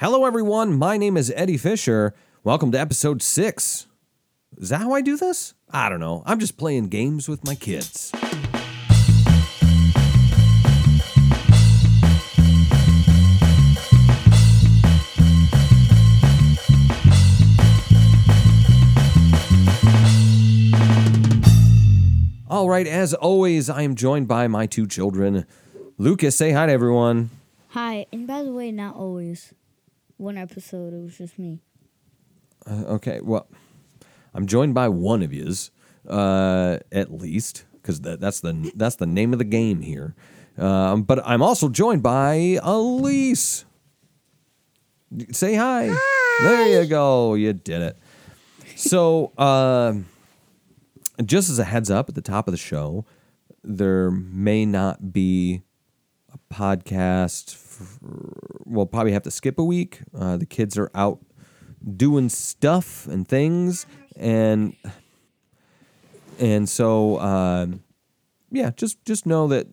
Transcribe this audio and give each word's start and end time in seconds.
Hello, 0.00 0.24
everyone. 0.26 0.78
My 0.78 0.96
name 0.96 1.16
is 1.16 1.32
Eddie 1.34 1.56
Fisher. 1.56 2.14
Welcome 2.44 2.70
to 2.70 2.78
episode 2.78 3.20
six. 3.20 3.88
Is 4.56 4.68
that 4.68 4.80
how 4.80 4.92
I 4.92 5.00
do 5.00 5.16
this? 5.16 5.54
I 5.72 5.88
don't 5.88 5.98
know. 5.98 6.22
I'm 6.24 6.38
just 6.38 6.56
playing 6.56 6.86
games 6.86 7.28
with 7.28 7.44
my 7.44 7.56
kids. 7.56 8.12
All 22.48 22.68
right, 22.68 22.86
as 22.86 23.14
always, 23.14 23.68
I 23.68 23.82
am 23.82 23.96
joined 23.96 24.28
by 24.28 24.46
my 24.46 24.66
two 24.66 24.86
children. 24.86 25.44
Lucas, 25.98 26.36
say 26.36 26.52
hi 26.52 26.66
to 26.66 26.72
everyone. 26.72 27.30
Hi, 27.70 28.06
and 28.12 28.28
by 28.28 28.44
the 28.44 28.52
way, 28.52 28.70
not 28.70 28.94
always. 28.94 29.52
One 30.18 30.36
episode, 30.36 30.92
it 30.92 31.02
was 31.02 31.16
just 31.16 31.38
me. 31.38 31.60
Uh, 32.66 32.84
okay, 32.88 33.20
well, 33.22 33.48
I'm 34.34 34.46
joined 34.46 34.74
by 34.74 34.88
one 34.88 35.22
of 35.22 35.32
yous, 35.32 35.70
uh, 36.08 36.78
at 36.92 37.12
least, 37.12 37.64
because 37.74 38.00
that, 38.02 38.20
that's 38.20 38.40
the 38.40 38.70
that's 38.74 38.96
the 38.96 39.06
name 39.06 39.32
of 39.32 39.38
the 39.38 39.44
game 39.44 39.80
here. 39.80 40.14
Um, 40.58 41.04
but 41.04 41.24
I'm 41.24 41.40
also 41.40 41.68
joined 41.68 42.02
by 42.02 42.58
Elise. 42.62 43.64
Say 45.30 45.54
hi. 45.54 45.94
There 46.42 46.82
you 46.82 46.88
go. 46.88 47.34
You 47.34 47.52
did 47.52 47.80
it. 47.80 47.98
So, 48.76 49.32
um 49.38 50.06
just 51.24 51.50
as 51.50 51.58
a 51.58 51.64
heads 51.64 51.90
up 51.90 52.08
at 52.08 52.14
the 52.14 52.22
top 52.22 52.46
of 52.46 52.52
the 52.52 52.58
show, 52.58 53.04
there 53.64 54.10
may 54.10 54.64
not 54.64 55.12
be 55.12 55.62
a 56.32 56.54
podcast. 56.54 57.56
We'll 58.68 58.86
probably 58.86 59.12
have 59.12 59.22
to 59.22 59.30
skip 59.30 59.58
a 59.58 59.64
week. 59.64 60.00
Uh, 60.14 60.36
the 60.36 60.46
kids 60.46 60.76
are 60.76 60.90
out 60.94 61.20
doing 61.96 62.28
stuff 62.28 63.06
and 63.06 63.26
things, 63.26 63.86
and 64.16 64.74
and 66.38 66.68
so 66.68 67.18
um, 67.20 67.82
yeah, 68.50 68.70
just 68.76 69.04
just 69.04 69.26
know 69.26 69.48
that 69.48 69.66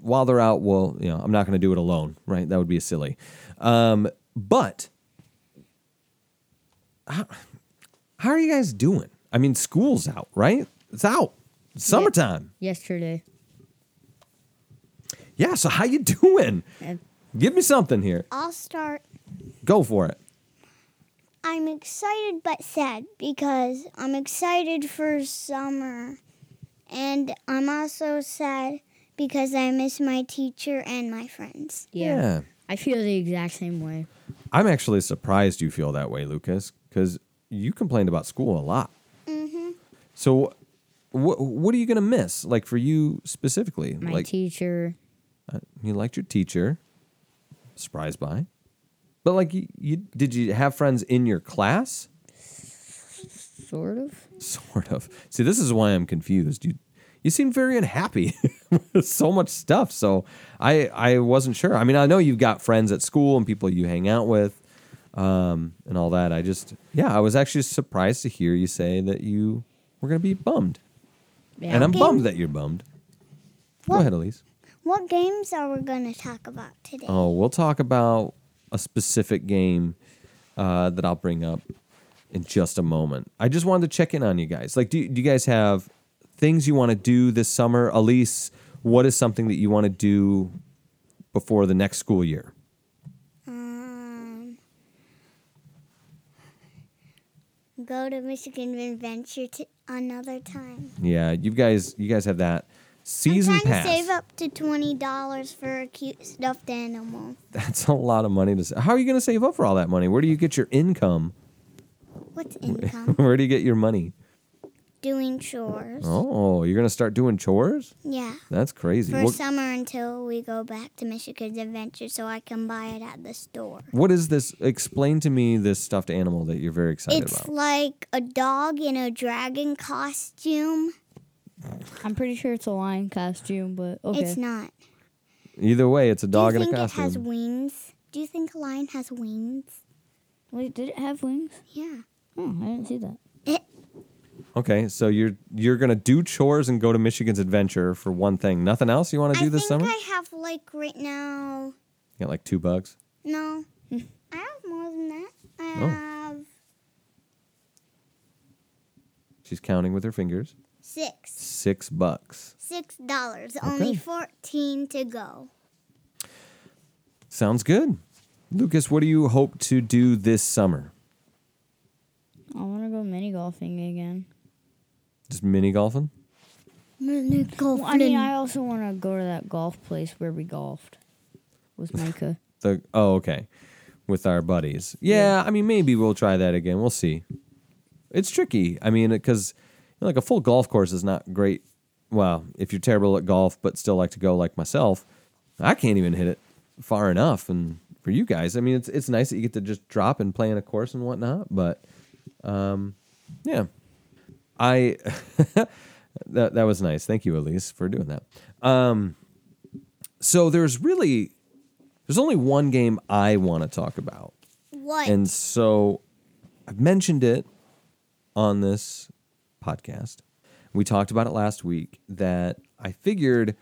while 0.00 0.24
they're 0.24 0.40
out, 0.40 0.60
well, 0.60 0.96
you 1.00 1.08
know, 1.08 1.18
I'm 1.18 1.32
not 1.32 1.46
going 1.46 1.52
to 1.52 1.58
do 1.58 1.72
it 1.72 1.78
alone, 1.78 2.16
right? 2.26 2.48
That 2.48 2.58
would 2.58 2.68
be 2.68 2.80
silly. 2.80 3.16
Um, 3.58 4.08
but 4.36 4.88
how, 7.06 7.26
how 8.18 8.30
are 8.30 8.38
you 8.38 8.50
guys 8.52 8.72
doing? 8.72 9.10
I 9.32 9.38
mean, 9.38 9.54
school's 9.54 10.08
out, 10.08 10.28
right? 10.34 10.66
It's 10.92 11.04
out. 11.04 11.34
It's 11.74 11.84
summertime. 11.84 12.52
Yesterday. 12.60 13.24
Yeah. 15.36 15.54
So 15.54 15.68
how 15.68 15.84
you 15.84 15.98
doing? 16.00 16.62
And 16.80 16.98
Give 17.36 17.54
me 17.54 17.62
something 17.62 18.02
here. 18.02 18.26
I'll 18.32 18.52
start. 18.52 19.02
Go 19.64 19.82
for 19.82 20.06
it. 20.06 20.18
I'm 21.44 21.68
excited 21.68 22.42
but 22.42 22.62
sad 22.62 23.04
because 23.18 23.84
I'm 23.96 24.14
excited 24.14 24.88
for 24.90 25.24
summer. 25.24 26.18
And 26.90 27.34
I'm 27.46 27.68
also 27.68 28.20
sad 28.20 28.80
because 29.16 29.54
I 29.54 29.70
miss 29.70 30.00
my 30.00 30.22
teacher 30.22 30.82
and 30.86 31.10
my 31.10 31.26
friends. 31.28 31.88
yeah. 31.92 32.40
I 32.70 32.76
feel 32.76 32.98
the 32.98 33.16
exact 33.16 33.54
same 33.54 33.80
way. 33.80 34.06
I'm 34.52 34.66
actually 34.66 35.00
surprised 35.00 35.62
you 35.62 35.70
feel 35.70 35.90
that 35.92 36.10
way, 36.10 36.26
Lucas, 36.26 36.72
because 36.90 37.18
you 37.48 37.72
complained 37.72 38.10
about 38.10 38.26
school 38.26 38.58
a 38.58 38.60
lot. 38.60 38.90
Mm-hmm. 39.26 39.70
So, 40.12 40.52
what 41.10 41.40
what 41.40 41.74
are 41.74 41.78
you 41.78 41.86
gonna 41.86 42.02
miss? 42.02 42.44
Like 42.44 42.66
for 42.66 42.76
you 42.76 43.22
specifically, 43.24 43.94
My 43.94 44.10
like 44.10 44.26
teacher. 44.26 44.96
uh, 45.50 45.60
you 45.82 45.94
liked 45.94 46.18
your 46.18 46.24
teacher. 46.24 46.78
Surprised 47.78 48.18
by, 48.18 48.46
but 49.24 49.34
like 49.34 49.54
you, 49.54 49.66
you 49.78 49.96
did 50.16 50.34
you 50.34 50.52
have 50.52 50.74
friends 50.74 51.02
in 51.04 51.26
your 51.26 51.40
class? 51.40 52.08
Sort 53.68 53.98
of. 53.98 54.26
Sort 54.38 54.90
of. 54.90 55.08
See, 55.30 55.42
this 55.42 55.58
is 55.58 55.72
why 55.72 55.90
I'm 55.90 56.06
confused. 56.06 56.64
You 56.64 56.74
you 57.22 57.30
seem 57.30 57.52
very 57.52 57.76
unhappy 57.76 58.34
with 58.92 59.06
so 59.06 59.30
much 59.32 59.48
stuff. 59.48 59.92
So 59.92 60.24
I 60.60 60.88
I 60.88 61.18
wasn't 61.18 61.56
sure. 61.56 61.76
I 61.76 61.84
mean, 61.84 61.96
I 61.96 62.06
know 62.06 62.18
you've 62.18 62.38
got 62.38 62.62
friends 62.62 62.90
at 62.92 63.02
school 63.02 63.36
and 63.36 63.46
people 63.46 63.68
you 63.70 63.86
hang 63.86 64.08
out 64.08 64.26
with, 64.26 64.60
um, 65.14 65.74
and 65.86 65.98
all 65.98 66.10
that. 66.10 66.32
I 66.32 66.42
just 66.42 66.74
yeah, 66.94 67.14
I 67.14 67.20
was 67.20 67.36
actually 67.36 67.62
surprised 67.62 68.22
to 68.22 68.28
hear 68.28 68.54
you 68.54 68.66
say 68.66 69.00
that 69.02 69.20
you 69.20 69.64
were 70.00 70.08
gonna 70.08 70.18
be 70.20 70.34
bummed, 70.34 70.78
Yeah. 71.58 71.74
and 71.74 71.84
I'm 71.84 71.90
Okay. 71.90 71.98
bummed 71.98 72.24
that 72.24 72.36
you're 72.36 72.48
bummed. 72.48 72.82
Go 73.88 74.00
ahead, 74.00 74.12
Elise. 74.12 74.42
What 74.88 75.06
games 75.06 75.52
are 75.52 75.70
we 75.70 75.82
going 75.82 76.10
to 76.10 76.18
talk 76.18 76.46
about 76.46 76.70
today? 76.82 77.04
Oh, 77.10 77.28
we'll 77.28 77.50
talk 77.50 77.78
about 77.78 78.32
a 78.72 78.78
specific 78.78 79.46
game 79.46 79.96
uh, 80.56 80.88
that 80.88 81.04
I'll 81.04 81.14
bring 81.14 81.44
up 81.44 81.60
in 82.30 82.42
just 82.42 82.78
a 82.78 82.82
moment. 82.82 83.30
I 83.38 83.50
just 83.50 83.66
wanted 83.66 83.90
to 83.90 83.94
check 83.94 84.14
in 84.14 84.22
on 84.22 84.38
you 84.38 84.46
guys. 84.46 84.78
Like, 84.78 84.88
do, 84.88 85.06
do 85.06 85.20
you 85.20 85.30
guys 85.30 85.44
have 85.44 85.90
things 86.38 86.66
you 86.66 86.74
want 86.74 86.88
to 86.88 86.94
do 86.94 87.30
this 87.30 87.50
summer? 87.50 87.90
Elise, 87.90 88.50
what 88.80 89.04
is 89.04 89.14
something 89.14 89.48
that 89.48 89.56
you 89.56 89.68
want 89.68 89.84
to 89.84 89.90
do 89.90 90.50
before 91.34 91.66
the 91.66 91.74
next 91.74 91.98
school 91.98 92.24
year? 92.24 92.54
Um, 93.46 94.56
go 97.84 98.08
to 98.08 98.22
Michigan 98.22 98.78
Adventure 98.78 99.48
t- 99.48 99.68
another 99.86 100.40
time. 100.40 100.92
Yeah, 101.02 101.32
you 101.32 101.50
guys, 101.50 101.94
you 101.98 102.08
guys 102.08 102.24
have 102.24 102.38
that 102.38 102.66
season 103.08 103.54
I'm 103.54 103.60
trying 103.60 103.72
pass. 103.72 103.86
to 103.86 103.90
save 103.92 104.08
up 104.10 104.36
to 104.36 104.48
twenty 104.48 104.94
dollars 104.94 105.52
for 105.52 105.80
a 105.80 105.86
cute 105.86 106.24
stuffed 106.26 106.68
animal. 106.70 107.36
That's 107.50 107.86
a 107.86 107.92
lot 107.94 108.24
of 108.24 108.30
money 108.30 108.54
to. 108.56 108.64
sa- 108.64 108.80
How 108.80 108.92
are 108.92 108.98
you 108.98 109.04
going 109.06 109.16
to 109.16 109.20
save 109.20 109.42
up 109.42 109.54
for 109.54 109.64
all 109.64 109.74
that 109.76 109.88
money? 109.88 110.08
Where 110.08 110.20
do 110.20 110.28
you 110.28 110.36
get 110.36 110.56
your 110.56 110.68
income? 110.70 111.32
What's 112.34 112.56
income? 112.62 113.14
Where 113.16 113.36
do 113.36 113.42
you 113.42 113.48
get 113.48 113.62
your 113.62 113.76
money? 113.76 114.12
Doing 115.00 115.38
chores. 115.38 116.02
Oh, 116.04 116.64
you're 116.64 116.74
going 116.74 116.84
to 116.84 116.90
start 116.90 117.14
doing 117.14 117.36
chores? 117.36 117.94
Yeah. 118.02 118.34
That's 118.50 118.72
crazy. 118.72 119.12
For 119.12 119.22
What- 119.24 119.34
summer 119.34 119.62
until 119.72 120.26
we 120.26 120.42
go 120.42 120.64
back 120.64 120.96
to 120.96 121.04
Michigan's 121.04 121.56
Adventure 121.56 122.08
so 122.08 122.26
I 122.26 122.40
can 122.40 122.66
buy 122.66 122.86
it 122.86 123.02
at 123.02 123.22
the 123.22 123.32
store. 123.32 123.82
What 123.92 124.10
is 124.10 124.26
this? 124.26 124.52
Explain 124.60 125.20
to 125.20 125.30
me 125.30 125.56
this 125.56 125.78
stuffed 125.78 126.10
animal 126.10 126.44
that 126.46 126.56
you're 126.58 126.72
very 126.72 126.92
excited 126.92 127.22
It's 127.22 127.32
about. 127.32 127.40
It's 127.46 127.48
like 127.48 128.08
a 128.12 128.20
dog 128.20 128.80
in 128.80 128.96
a 128.96 129.08
dragon 129.08 129.76
costume. 129.76 130.90
I'm 132.04 132.14
pretty 132.14 132.34
sure 132.36 132.52
it's 132.52 132.66
a 132.66 132.70
lion 132.70 133.10
costume, 133.10 133.74
but 133.74 133.98
okay. 134.04 134.20
It's 134.20 134.36
not. 134.36 134.70
Either 135.60 135.88
way, 135.88 136.10
it's 136.10 136.22
a 136.22 136.28
dog 136.28 136.54
costume. 136.54 136.62
Do 136.62 136.70
in 136.70 136.76
you 136.78 136.84
a 136.84 136.88
think 136.88 136.98
it 136.98 137.02
has 137.02 137.18
wings? 137.18 137.92
Do 138.12 138.20
you 138.20 138.26
think 138.26 138.54
a 138.54 138.58
lion 138.58 138.86
has 138.88 139.10
wings? 139.10 139.80
Wait, 140.50 140.74
did 140.74 140.90
it 140.90 140.98
have 140.98 141.22
wings? 141.22 141.50
Yeah. 141.72 141.98
Oh, 142.36 142.56
I 142.62 142.64
didn't 142.66 142.86
see 142.86 142.98
that. 142.98 143.18
It, 143.44 143.62
Okay, 144.56 144.88
so 144.88 145.08
you're 145.08 145.36
you're 145.54 145.76
gonna 145.76 145.94
do 145.94 146.22
chores 146.22 146.68
and 146.68 146.80
go 146.80 146.92
to 146.92 146.98
Michigan's 146.98 147.38
Adventure 147.38 147.94
for 147.94 148.10
one 148.12 148.38
thing. 148.38 148.64
Nothing 148.64 148.88
else 148.88 149.12
you 149.12 149.20
want 149.20 149.34
to 149.34 149.40
do 149.40 149.50
this 149.50 149.68
think 149.68 149.82
summer? 149.82 149.92
I 149.92 150.02
have 150.14 150.32
like 150.32 150.72
right 150.72 150.96
now. 150.96 151.66
You 151.66 152.24
got 152.24 152.28
like 152.28 152.44
two 152.44 152.58
bucks. 152.58 152.96
No. 153.24 153.64
Hmm. 153.90 153.98
I 154.32 154.36
have 154.36 154.46
more 154.66 154.84
than 154.90 155.08
that. 155.10 155.30
I 155.60 155.74
Oh. 155.76 155.88
have 155.88 156.36
She's 159.44 159.60
counting 159.60 159.92
with 159.92 160.04
her 160.04 160.12
fingers. 160.12 160.54
Six. 160.88 161.32
Six 161.32 161.90
bucks. 161.90 162.54
Six 162.58 162.96
dollars. 162.96 163.56
Only 163.62 163.94
fourteen 163.94 164.86
to 164.88 165.04
go. 165.04 165.48
Sounds 167.28 167.62
good. 167.62 167.98
Lucas, 168.50 168.90
what 168.90 169.00
do 169.00 169.06
you 169.06 169.28
hope 169.28 169.58
to 169.58 169.80
do 169.80 170.16
this 170.16 170.42
summer? 170.42 170.92
I 172.56 172.62
want 172.62 172.84
to 172.84 172.88
go 172.88 173.04
mini 173.04 173.30
golfing 173.30 173.78
again. 173.90 174.24
Just 175.28 175.44
mini 175.44 175.70
golfing? 175.70 176.08
Mini 176.98 177.46
Well, 177.60 177.84
I 177.84 177.98
mean, 177.98 178.16
I 178.16 178.32
also 178.32 178.62
want 178.62 178.82
to 178.88 178.94
go 178.94 179.16
to 179.16 179.22
that 179.22 179.48
golf 179.48 179.80
place 179.84 180.14
where 180.18 180.32
we 180.32 180.44
golfed 180.44 180.96
with 181.76 181.94
Micah. 181.98 182.38
The 182.60 182.80
oh, 182.94 183.14
okay, 183.16 183.46
with 184.06 184.26
our 184.26 184.40
buddies. 184.40 184.96
Yeah, 185.00 185.44
I 185.46 185.50
mean, 185.50 185.66
maybe 185.66 185.94
we'll 185.94 186.14
try 186.14 186.38
that 186.38 186.54
again. 186.54 186.80
We'll 186.80 186.90
see. 186.90 187.24
It's 188.10 188.30
tricky. 188.30 188.78
I 188.80 188.88
mean, 188.88 189.10
because 189.10 189.54
like 190.00 190.16
a 190.16 190.22
full 190.22 190.40
golf 190.40 190.68
course 190.68 190.92
is 190.92 191.04
not 191.04 191.32
great. 191.32 191.64
Well, 192.10 192.46
if 192.56 192.72
you're 192.72 192.80
terrible 192.80 193.16
at 193.16 193.26
golf 193.26 193.60
but 193.60 193.78
still 193.78 193.96
like 193.96 194.10
to 194.12 194.18
go, 194.18 194.36
like 194.36 194.56
myself, 194.56 195.04
I 195.60 195.74
can't 195.74 195.98
even 195.98 196.12
hit 196.12 196.26
it 196.26 196.38
far 196.80 197.10
enough. 197.10 197.48
And 197.48 197.80
for 198.02 198.10
you 198.10 198.24
guys, 198.24 198.56
I 198.56 198.60
mean, 198.60 198.76
it's 198.76 198.88
it's 198.88 199.08
nice 199.08 199.30
that 199.30 199.36
you 199.36 199.42
get 199.42 199.52
to 199.54 199.60
just 199.60 199.86
drop 199.88 200.20
and 200.20 200.34
play 200.34 200.50
in 200.50 200.56
a 200.56 200.62
course 200.62 200.94
and 200.94 201.04
whatnot. 201.04 201.48
But, 201.50 201.82
um, 202.44 202.94
yeah, 203.44 203.66
I 204.58 204.96
that 206.26 206.54
that 206.54 206.62
was 206.62 206.80
nice. 206.80 207.04
Thank 207.06 207.24
you, 207.24 207.36
Elise, 207.36 207.70
for 207.70 207.88
doing 207.88 208.06
that. 208.06 208.22
Um, 208.66 209.16
so 210.20 210.50
there's 210.50 210.80
really 210.80 211.32
there's 212.06 212.18
only 212.18 212.36
one 212.36 212.70
game 212.70 212.98
I 213.08 213.36
want 213.36 213.62
to 213.62 213.68
talk 213.68 213.98
about. 213.98 214.32
What? 214.70 215.08
And 215.08 215.28
so 215.28 216.00
I've 216.66 216.80
mentioned 216.80 217.22
it 217.22 217.46
on 218.34 218.60
this 218.60 219.10
podcast. 219.68 220.18
We 220.72 220.84
talked 220.84 221.10
about 221.10 221.26
it 221.26 221.30
last 221.32 221.64
week 221.64 222.00
that 222.08 222.56
I 222.78 222.92
figured 222.92 223.56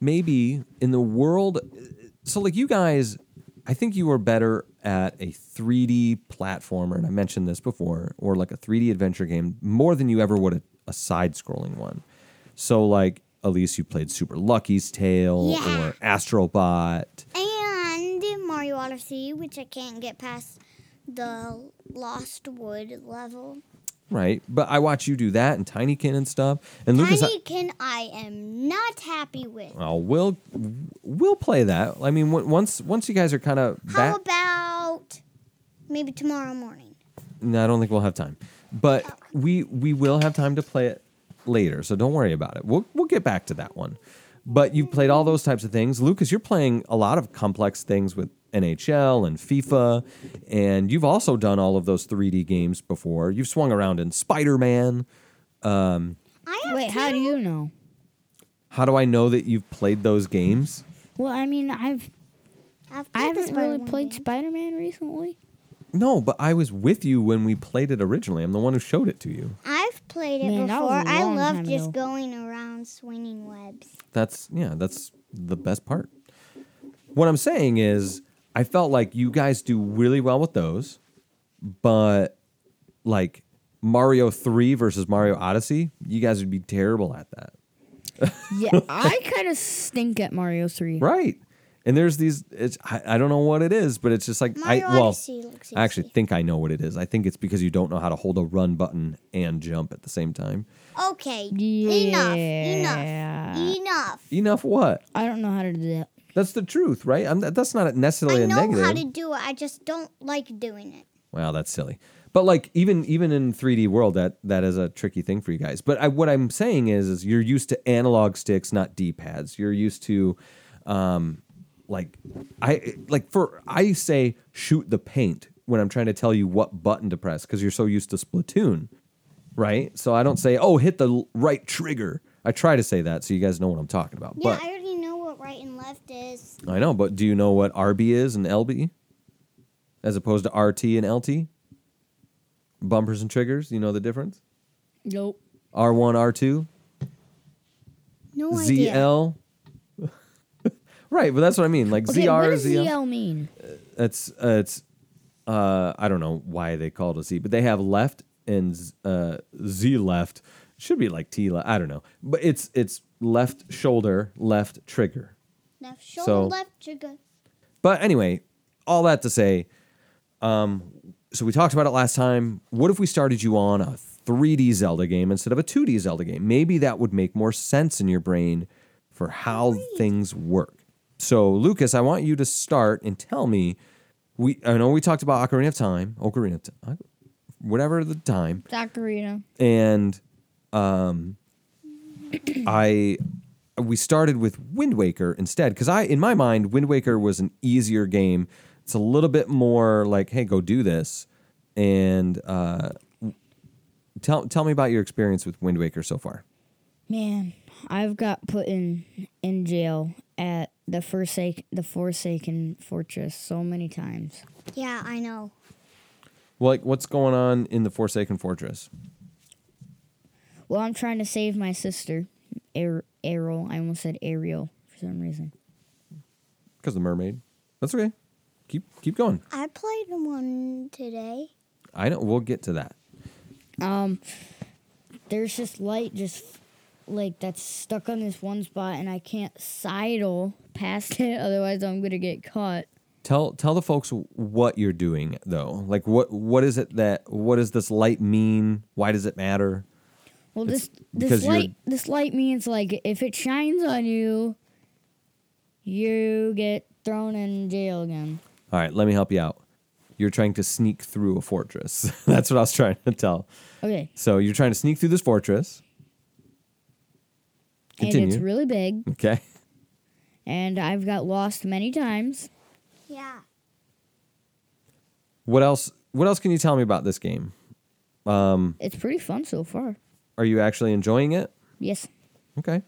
maybe 0.00 0.62
in 0.80 0.90
the 0.92 1.00
world 1.00 1.60
so 2.24 2.40
like 2.40 2.54
you 2.54 2.66
guys 2.68 3.16
I 3.66 3.74
think 3.74 3.96
you 3.96 4.10
are 4.10 4.18
better 4.18 4.64
at 4.82 5.14
a 5.20 5.26
3D 5.26 6.20
platformer, 6.30 6.94
and 6.96 7.04
I 7.06 7.10
mentioned 7.10 7.46
this 7.46 7.60
before, 7.60 8.14
or 8.16 8.34
like 8.34 8.50
a 8.50 8.56
3D 8.56 8.90
adventure 8.90 9.26
game 9.26 9.58
more 9.60 9.94
than 9.94 10.08
you 10.08 10.20
ever 10.22 10.38
would 10.38 10.54
a, 10.54 10.62
a 10.86 10.92
side-scrolling 10.94 11.76
one. 11.76 12.02
So, 12.54 12.86
like, 12.86 13.20
Elise, 13.42 13.76
you 13.76 13.84
played 13.84 14.10
Super 14.10 14.38
Lucky's 14.38 14.90
Tale 14.90 15.50
Yeah. 15.50 15.88
or 15.88 15.92
Astrobot. 16.00 17.04
And 17.34 18.24
Mario 18.46 18.76
Odyssey, 18.76 19.34
which 19.34 19.58
I 19.58 19.64
can't 19.64 20.00
get 20.00 20.16
past 20.16 20.60
the 21.06 21.70
Lost 21.92 22.48
Wood 22.48 23.02
level. 23.04 23.58
Right, 24.10 24.42
but 24.48 24.68
I 24.70 24.78
watch 24.78 25.06
you 25.06 25.16
do 25.16 25.30
that 25.32 25.58
and 25.58 25.66
Tinykin 25.66 26.14
and 26.14 26.26
stuff. 26.26 26.60
And 26.86 26.96
Lucas, 26.96 27.22
I- 27.22 27.28
Tinykin, 27.28 27.70
I 27.78 28.08
am 28.14 28.66
not 28.66 29.00
happy 29.00 29.46
with. 29.46 29.72
Oh, 29.78 29.96
we'll 29.96 30.38
we'll 31.02 31.36
play 31.36 31.64
that. 31.64 31.96
I 32.02 32.10
mean, 32.10 32.32
on- 32.32 32.48
once 32.48 32.80
once 32.80 33.06
you 33.08 33.14
guys 33.14 33.34
are 33.34 33.38
kind 33.38 33.58
of 33.58 33.78
How 33.88 34.12
back, 34.16 34.20
about 34.22 35.20
maybe 35.90 36.10
tomorrow 36.12 36.54
morning? 36.54 36.94
no, 37.42 37.62
I 37.62 37.66
don't 37.66 37.80
think 37.80 37.90
we'll 37.90 38.00
have 38.00 38.14
time. 38.14 38.38
But 38.72 39.04
we 39.34 39.64
we 39.64 39.92
will 39.92 40.20
have 40.22 40.34
time 40.34 40.56
to 40.56 40.62
play 40.62 40.86
it 40.86 41.02
later, 41.44 41.82
so 41.82 41.94
don't 41.94 42.14
worry 42.14 42.32
about 42.32 42.56
it. 42.56 42.64
We'll 42.64 42.86
we'll 42.94 43.06
get 43.06 43.24
back 43.24 43.44
to 43.46 43.54
that 43.54 43.76
one. 43.76 43.98
But 44.46 44.74
you've 44.74 44.90
played 44.90 45.10
all 45.10 45.24
those 45.24 45.42
types 45.42 45.64
of 45.64 45.70
things, 45.72 46.00
Lucas. 46.00 46.30
You're 46.32 46.40
playing 46.40 46.82
a 46.88 46.96
lot 46.96 47.18
of 47.18 47.32
complex 47.32 47.82
things 47.82 48.16
with 48.16 48.30
NHL 48.52 49.26
and 49.26 49.36
FIFA, 49.36 50.04
and 50.48 50.90
you've 50.90 51.04
also 51.04 51.36
done 51.36 51.58
all 51.58 51.76
of 51.76 51.84
those 51.84 52.06
3D 52.06 52.46
games 52.46 52.80
before. 52.80 53.30
You've 53.30 53.48
swung 53.48 53.72
around 53.72 54.00
in 54.00 54.10
Spider 54.10 54.58
Man. 54.58 55.06
Um, 55.62 56.16
I 56.46 56.60
have 56.66 56.74
Wait, 56.76 56.90
how 56.90 57.10
do 57.10 57.18
you 57.18 57.38
know? 57.38 57.70
How 58.70 58.84
do 58.84 58.96
I 58.96 59.04
know 59.04 59.28
that 59.28 59.44
you've 59.44 59.68
played 59.70 60.02
those 60.02 60.26
games? 60.26 60.84
Well, 61.16 61.32
I 61.32 61.46
mean, 61.46 61.70
I've, 61.70 62.10
I've 62.92 63.08
I 63.14 63.20
haven't 63.22 63.36
really 63.36 63.48
Spider-Man 63.48 63.86
played. 63.86 64.12
Spider 64.12 64.50
Man 64.50 64.74
recently. 64.76 65.36
No, 65.92 66.20
but 66.20 66.36
I 66.38 66.52
was 66.52 66.70
with 66.70 67.02
you 67.04 67.20
when 67.22 67.44
we 67.44 67.54
played 67.54 67.90
it 67.90 68.02
originally. 68.02 68.44
I'm 68.44 68.52
the 68.52 68.58
one 68.58 68.74
who 68.74 68.78
showed 68.78 69.08
it 69.08 69.18
to 69.20 69.30
you. 69.30 69.56
I've 69.64 70.06
played 70.08 70.42
it 70.42 70.44
Man, 70.48 70.66
that 70.66 70.82
was 70.82 71.02
before. 71.04 71.14
a 71.14 71.16
I 71.18 71.22
long 71.24 71.36
love 71.36 71.56
time 71.56 71.64
just 71.64 71.88
ago. 71.88 72.06
going 72.06 72.34
around 72.34 72.86
swinging 72.86 73.46
webs. 73.46 73.88
That's 74.12 74.48
yeah, 74.52 74.74
that's 74.76 75.12
the 75.32 75.56
best 75.56 75.86
part. 75.86 76.10
What 77.14 77.26
I'm 77.26 77.38
saying 77.38 77.78
is 77.78 78.20
I 78.54 78.64
felt 78.64 78.90
like 78.90 79.14
you 79.14 79.30
guys 79.30 79.62
do 79.62 79.80
really 79.80 80.20
well 80.20 80.40
with 80.40 80.52
those, 80.52 80.98
but 81.82 82.38
like 83.04 83.42
Mario 83.80 84.30
3 84.30 84.74
versus 84.74 85.08
Mario 85.08 85.36
Odyssey, 85.36 85.90
you 86.06 86.20
guys 86.20 86.40
would 86.40 86.50
be 86.50 86.60
terrible 86.60 87.14
at 87.14 87.30
that. 87.32 87.52
Yeah, 88.58 88.80
I 88.88 89.20
kind 89.36 89.46
of 89.46 89.56
stink 89.56 90.18
at 90.18 90.32
Mario 90.32 90.66
Three. 90.66 90.98
Right. 90.98 91.38
And 91.84 91.96
there's 91.96 92.16
these 92.16 92.44
it's 92.50 92.76
I, 92.82 93.00
I 93.06 93.18
don't 93.18 93.28
know 93.28 93.38
what 93.38 93.62
it 93.62 93.72
is, 93.72 93.98
but 93.98 94.10
it's 94.10 94.26
just 94.26 94.40
like 94.40 94.56
Mario 94.56 94.86
I 94.86 94.92
well 94.92 95.16
looks 95.28 95.72
I 95.76 95.84
actually 95.84 96.08
think 96.08 96.32
I 96.32 96.42
know 96.42 96.58
what 96.58 96.72
it 96.72 96.80
is. 96.80 96.96
I 96.96 97.04
think 97.04 97.26
it's 97.26 97.36
because 97.36 97.62
you 97.62 97.70
don't 97.70 97.90
know 97.90 97.98
how 97.98 98.08
to 98.08 98.16
hold 98.16 98.36
a 98.38 98.42
run 98.42 98.74
button 98.74 99.16
and 99.32 99.62
jump 99.62 99.92
at 99.92 100.02
the 100.02 100.08
same 100.08 100.32
time. 100.32 100.66
Okay, 101.10 101.48
enough, 101.52 102.36
enough, 102.36 103.56
enough. 103.76 104.32
Enough 104.32 104.64
what? 104.64 105.02
I 105.14 105.26
don't 105.26 105.40
know 105.40 105.52
how 105.52 105.62
to 105.62 105.72
do 105.72 105.88
that. 105.98 106.08
That's 106.34 106.52
the 106.52 106.62
truth, 106.62 107.04
right? 107.04 107.26
I'm, 107.26 107.40
that's 107.40 107.74
not 107.74 107.94
necessarily 107.96 108.42
I 108.42 108.44
a 108.44 108.48
know 108.48 108.56
negative. 108.56 108.84
how 108.84 108.92
to 108.92 109.04
do 109.04 109.32
it. 109.32 109.40
I 109.40 109.52
just 109.52 109.84
don't 109.84 110.10
like 110.20 110.58
doing 110.58 110.94
it. 110.94 111.06
Wow, 111.32 111.52
that's 111.52 111.70
silly. 111.70 111.98
But 112.32 112.44
like 112.44 112.70
even 112.74 113.04
even 113.06 113.32
in 113.32 113.52
3D 113.52 113.88
world, 113.88 114.14
that 114.14 114.38
that 114.44 114.64
is 114.64 114.76
a 114.76 114.88
tricky 114.88 115.22
thing 115.22 115.40
for 115.40 115.52
you 115.52 115.58
guys. 115.58 115.80
But 115.80 115.98
I, 115.98 116.08
what 116.08 116.28
I'm 116.28 116.50
saying 116.50 116.88
is, 116.88 117.08
is 117.08 117.24
you're 117.24 117.40
used 117.40 117.68
to 117.70 117.88
analog 117.88 118.36
sticks, 118.36 118.72
not 118.72 118.94
D-pads. 118.94 119.58
You're 119.58 119.72
used 119.72 120.02
to, 120.04 120.36
um, 120.86 121.42
like 121.88 122.18
I 122.60 122.94
like 123.08 123.30
for 123.30 123.62
I 123.66 123.92
say 123.92 124.36
shoot 124.52 124.90
the 124.90 124.98
paint 124.98 125.48
when 125.64 125.80
I'm 125.80 125.88
trying 125.88 126.06
to 126.06 126.12
tell 126.12 126.34
you 126.34 126.46
what 126.46 126.82
button 126.82 127.10
to 127.10 127.16
press 127.16 127.46
because 127.46 127.62
you're 127.62 127.70
so 127.70 127.86
used 127.86 128.10
to 128.10 128.16
Splatoon, 128.16 128.88
right? 129.56 129.96
So 129.98 130.14
I 130.14 130.22
don't 130.22 130.38
say 130.38 130.58
oh 130.58 130.76
hit 130.76 130.98
the 130.98 131.24
right 131.34 131.66
trigger. 131.66 132.22
I 132.44 132.52
try 132.52 132.76
to 132.76 132.82
say 132.82 133.02
that 133.02 133.24
so 133.24 133.34
you 133.34 133.40
guys 133.40 133.60
know 133.60 133.68
what 133.68 133.78
I'm 133.78 133.86
talking 133.86 134.18
about. 134.18 134.34
Yeah, 134.36 134.54
but 134.56 134.62
I 134.62 134.68
already 134.68 134.87
right 135.48 135.62
and 135.62 135.76
left 135.76 136.10
is. 136.10 136.58
I 136.66 136.78
know, 136.78 136.92
but 136.94 137.16
do 137.16 137.24
you 137.26 137.34
know 137.34 137.52
what 137.52 137.72
RB 137.72 138.10
is 138.10 138.36
and 138.36 138.46
LB? 138.46 138.90
As 140.02 140.14
opposed 140.14 140.44
to 140.44 140.50
RT 140.58 140.84
and 140.84 141.10
LT? 141.10 141.48
Bumpers 142.80 143.22
and 143.22 143.30
triggers, 143.30 143.72
you 143.72 143.80
know 143.80 143.90
the 143.92 144.00
difference? 144.00 144.40
Nope. 145.04 145.40
R1, 145.74 146.14
R2, 146.14 146.66
No 148.34 148.58
idea. 148.58 148.92
ZL. 148.94 149.34
right, 151.10 151.34
but 151.34 151.40
that's 151.40 151.58
what 151.58 151.64
I 151.64 151.68
mean. 151.68 151.90
Like 151.90 152.08
Okay, 152.08 152.22
ZR, 152.26 152.42
what 152.42 152.50
does 152.50 152.64
ZL. 152.66 152.86
ZL 152.86 153.08
mean? 153.08 153.48
It's 153.96 154.30
uh, 154.30 154.58
it's 154.60 154.82
uh 155.46 155.94
I 155.98 156.08
don't 156.08 156.20
know 156.20 156.42
why 156.44 156.76
they 156.76 156.90
call 156.90 157.12
it 157.12 157.18
a 157.18 157.22
Z, 157.22 157.38
but 157.40 157.50
they 157.50 157.62
have 157.62 157.80
left 157.80 158.22
and 158.46 158.76
Z- 158.76 158.94
uh 159.04 159.38
Z 159.66 159.98
left. 159.98 160.42
Should 160.76 160.98
be 160.98 161.08
like 161.08 161.30
T 161.30 161.50
left. 161.50 161.66
I 161.66 161.78
don't 161.78 161.88
know. 161.88 162.02
But 162.22 162.44
it's 162.44 162.70
it's 162.74 163.02
left 163.20 163.72
shoulder, 163.72 164.32
left 164.36 164.86
trigger. 164.86 165.36
Left 165.80 166.02
shoulder, 166.02 166.24
So- 166.26 166.46
left 166.48 166.70
trigger. 166.80 167.14
But 167.82 168.02
anyway, 168.02 168.40
all 168.86 169.02
that 169.04 169.22
to 169.22 169.30
say, 169.30 169.66
um, 170.42 170.82
so 171.32 171.44
we 171.44 171.52
talked 171.52 171.72
about 171.74 171.86
it 171.86 171.90
last 171.90 172.16
time. 172.16 172.60
What 172.70 172.90
if 172.90 172.98
we 172.98 173.06
started 173.06 173.42
you 173.42 173.56
on 173.56 173.80
a 173.80 173.96
3D 174.26 174.72
Zelda 174.72 175.06
game 175.06 175.30
instead 175.30 175.52
of 175.52 175.58
a 175.58 175.62
2D 175.62 175.98
Zelda 175.98 176.24
game? 176.24 176.48
Maybe 176.48 176.78
that 176.78 176.98
would 176.98 177.12
make 177.12 177.36
more 177.36 177.52
sense 177.52 178.00
in 178.00 178.08
your 178.08 178.20
brain 178.20 178.66
for 179.12 179.28
how 179.28 179.74
things 179.96 180.34
work. 180.34 180.74
So, 181.18 181.50
Lucas, 181.52 181.94
I 181.94 182.00
want 182.00 182.24
you 182.24 182.34
to 182.36 182.44
start 182.44 183.02
and 183.02 183.18
tell 183.18 183.46
me. 183.46 183.76
We 184.36 184.60
I 184.64 184.78
know 184.78 184.90
we 184.90 185.00
talked 185.00 185.22
about 185.24 185.48
Ocarina 185.50 185.68
of 185.68 185.74
Time, 185.74 186.14
Ocarina 186.20 186.54
of 186.54 186.62
Time, 186.62 186.98
whatever 187.60 188.04
the 188.04 188.14
time, 188.14 188.62
Ocarina. 188.70 189.42
and 189.58 190.20
um, 190.72 191.36
I 192.66 193.18
we 193.80 193.96
started 193.96 194.36
with 194.36 194.58
Wind 194.58 194.94
Waker 194.94 195.32
instead 195.32 195.74
because 195.74 195.88
I 195.88 196.02
in 196.02 196.20
my 196.20 196.34
mind 196.34 196.72
Wind 196.72 196.88
Waker 196.88 197.18
was 197.18 197.40
an 197.40 197.50
easier 197.62 198.06
game. 198.06 198.48
It's 198.82 198.94
a 198.94 198.98
little 198.98 199.28
bit 199.28 199.48
more 199.48 200.06
like, 200.06 200.30
hey, 200.30 200.44
go 200.44 200.60
do 200.60 200.82
this, 200.82 201.26
and 201.76 202.40
uh, 202.46 202.90
tell 204.22 204.46
tell 204.46 204.64
me 204.64 204.72
about 204.72 204.90
your 204.90 205.02
experience 205.02 205.44
with 205.44 205.60
Wind 205.60 205.78
Waker 205.78 206.02
so 206.02 206.18
far. 206.18 206.44
Man, 207.08 207.52
I've 207.88 208.16
got 208.16 208.46
put 208.46 208.66
in 208.66 209.04
in 209.42 209.64
jail 209.64 210.12
at 210.36 210.70
the 210.86 211.02
Forsaken 211.02 211.64
the 211.70 211.82
Forsaken 211.82 212.76
Fortress 212.80 213.34
so 213.34 213.62
many 213.62 213.88
times. 213.88 214.42
Yeah, 214.74 215.02
I 215.04 215.18
know. 215.18 215.50
Well, 216.58 216.70
like, 216.72 216.84
what's 216.84 217.06
going 217.06 217.34
on 217.34 217.66
in 217.66 217.84
the 217.84 217.90
Forsaken 217.90 218.38
Fortress? 218.38 218.90
Well, 220.68 220.80
I'm 220.80 220.94
trying 220.94 221.18
to 221.18 221.24
save 221.24 221.56
my 221.56 221.72
sister, 221.72 222.26
Ar- 222.76 223.04
Ariel. 223.24 223.68
I 223.70 223.78
almost 223.78 224.02
said 224.02 224.18
Ariel 224.22 224.70
for 224.86 224.98
some 224.98 225.20
reason. 225.20 225.52
Because 226.78 226.94
the 226.94 227.00
mermaid. 227.00 227.40
That's 227.80 227.94
okay. 227.94 228.12
Keep 228.68 228.84
keep 229.02 229.16
going. 229.16 229.42
I 229.52 229.66
played 229.68 230.06
one 230.08 230.90
today. 230.92 231.48
I 231.94 232.08
know 232.08 232.20
we'll 232.20 232.40
get 232.40 232.62
to 232.64 232.74
that. 232.74 232.94
Um, 233.80 234.20
there's 235.28 235.56
just 235.56 235.80
light 235.80 236.14
just 236.14 236.44
like 237.06 237.38
that's 237.40 237.62
stuck 237.62 238.08
on 238.08 238.20
this 238.20 238.42
one 238.42 238.62
spot, 238.64 238.96
and 238.96 239.08
I 239.08 239.18
can't 239.18 239.58
sidle 239.60 240.54
past 240.74 241.18
it. 241.20 241.40
Otherwise, 241.40 241.82
I'm 241.82 242.02
gonna 242.02 242.18
get 242.18 242.42
caught. 242.42 242.84
Tell 243.22 243.52
tell 243.52 243.74
the 243.74 243.82
folks 243.82 244.10
what 244.10 244.78
you're 244.78 244.92
doing 244.92 245.38
though. 245.44 245.84
Like 245.86 246.06
what 246.06 246.32
what 246.32 246.64
is 246.64 246.78
it 246.78 246.94
that 246.96 247.22
what 247.30 247.56
does 247.56 247.72
this 247.72 247.90
light 247.90 248.20
mean? 248.20 248.84
Why 248.94 249.12
does 249.12 249.26
it 249.26 249.36
matter? 249.36 249.84
Well, 250.58 250.68
It's 250.70 250.88
this 250.88 251.30
this 251.30 251.44
light 251.44 251.74
this 251.86 252.08
light 252.08 252.34
means 252.34 252.66
like 252.66 253.00
if 253.04 253.22
it 253.22 253.34
shines 253.34 253.84
on 253.84 254.04
you, 254.04 254.56
you 255.84 256.52
get 256.54 256.86
thrown 257.04 257.34
in 257.36 257.70
jail 257.70 258.02
again. 258.02 258.40
All 258.72 258.78
right, 258.80 258.92
let 258.92 259.06
me 259.06 259.12
help 259.12 259.30
you 259.32 259.40
out. 259.40 259.60
You're 260.16 260.30
trying 260.30 260.54
to 260.54 260.64
sneak 260.64 261.02
through 261.02 261.38
a 261.38 261.40
fortress. 261.40 262.10
That's 262.26 262.50
what 262.50 262.56
I 262.56 262.60
was 262.60 262.72
trying 262.72 262.96
to 263.04 263.12
tell. 263.12 263.46
Okay, 263.84 264.10
So 264.14 264.38
you're 264.38 264.52
trying 264.54 264.72
to 264.72 264.74
sneak 264.74 264.98
through 264.98 265.10
this 265.10 265.20
fortress. 265.20 265.80
and 268.00 268.12
it's 268.14 268.36
really 268.36 268.66
big, 268.66 269.08
Okay. 269.10 269.40
and 270.46 270.78
I've 270.78 271.06
got 271.06 271.24
lost 271.24 271.64
many 271.64 271.90
times. 271.92 272.48
Yeah. 273.06 273.38
What 275.44 275.62
else 275.62 275.92
what 276.12 276.26
else 276.26 276.40
can 276.40 276.50
you 276.50 276.58
tell 276.58 276.74
me 276.76 276.82
about 276.82 277.04
this 277.04 277.18
game? 277.20 277.52
Um, 278.26 278.74
it's 278.80 278.96
pretty 278.96 279.18
fun 279.18 279.44
so 279.44 279.62
far. 279.64 279.96
Are 280.38 280.44
you 280.44 280.60
actually 280.60 280.92
enjoying 280.94 281.32
it? 281.32 281.50
Yes. 281.78 282.08
Okay. 282.58 282.80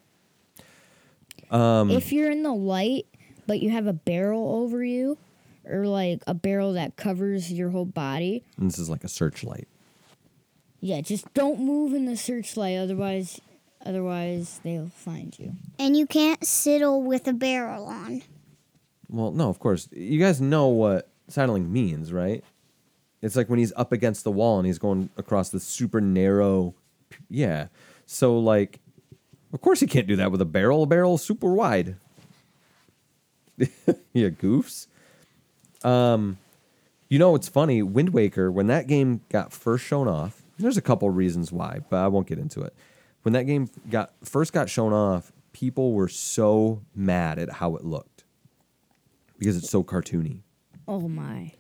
Um, 1.50 1.90
if 1.90 2.12
you're 2.12 2.30
in 2.30 2.42
the 2.45 2.52
light, 2.54 3.07
but 3.47 3.61
you 3.61 3.71
have 3.71 3.87
a 3.87 3.92
barrel 3.92 4.54
over 4.62 4.83
you, 4.85 5.19
or 5.64 5.87
like 5.87 6.23
a 6.26 6.33
barrel 6.35 6.73
that 6.75 6.97
covers 6.97 7.52
your 7.52 7.71
whole 7.71 7.85
body, 7.85 8.45
And 8.57 8.71
this 8.71 8.78
is 8.78 8.88
like 8.88 9.04
a 9.04 9.09
searchlight. 9.09 9.66
yeah, 10.80 11.00
just 11.00 11.33
don't 11.35 11.61
move 11.61 11.92
in 11.92 12.07
the 12.07 12.16
searchlight. 12.16 12.78
Otherwise, 12.78 13.40
otherwise 13.85 14.61
they'll 14.62 14.90
find 14.95 15.37
you. 15.38 15.54
And 15.78 15.97
you 15.97 16.07
can't 16.07 16.45
sidle 16.47 17.02
with 17.02 17.26
a 17.26 17.33
barrel 17.33 17.87
on. 17.87 18.23
Well, 19.09 19.33
no, 19.33 19.49
of 19.49 19.59
course. 19.59 19.88
You 19.90 20.21
guys 20.21 20.40
know 20.40 20.69
what 20.69 21.09
sidling 21.26 21.73
means, 21.73 22.12
right? 22.12 22.45
It's 23.23 23.35
like 23.35 23.50
when 23.50 23.59
he's 23.59 23.73
up 23.76 23.90
against 23.92 24.23
the 24.25 24.30
wall 24.30 24.59
and 24.59 24.66
he's 24.66 24.78
going 24.78 25.11
across 25.16 25.49
the 25.50 25.59
super 25.61 26.00
narrow. 26.00 26.75
Yeah. 27.28 27.68
So, 28.06 28.38
like, 28.38 28.80
of 29.52 29.60
course 29.60 29.80
he 29.80 29.86
can't 29.86 30.06
do 30.06 30.16
that 30.16 30.30
with 30.30 30.40
a 30.40 30.46
barrel. 30.46 30.82
A 30.82 30.86
barrel 30.86 31.18
super 31.18 31.52
wide. 31.52 31.96
yeah, 33.58 34.28
goofs. 34.28 34.86
Um, 35.82 36.38
you 37.08 37.18
know 37.18 37.32
what's 37.32 37.48
funny? 37.48 37.82
Wind 37.82 38.10
Waker, 38.10 38.50
when 38.50 38.68
that 38.68 38.86
game 38.86 39.20
got 39.28 39.52
first 39.52 39.84
shown 39.84 40.08
off, 40.08 40.42
there's 40.58 40.76
a 40.76 40.82
couple 40.82 41.08
reasons 41.10 41.50
why, 41.50 41.80
but 41.88 41.96
I 41.96 42.08
won't 42.08 42.26
get 42.26 42.38
into 42.38 42.60
it. 42.62 42.74
When 43.22 43.32
that 43.32 43.44
game 43.44 43.68
got 43.90 44.12
first 44.22 44.52
got 44.52 44.70
shown 44.70 44.92
off, 44.92 45.32
people 45.52 45.92
were 45.92 46.08
so 46.08 46.82
mad 46.94 47.38
at 47.38 47.50
how 47.50 47.76
it 47.76 47.84
looked 47.84 48.24
because 49.38 49.56
it's 49.56 49.70
so 49.70 49.82
cartoony. 49.82 50.40
Oh 50.86 51.08
my. 51.08 51.52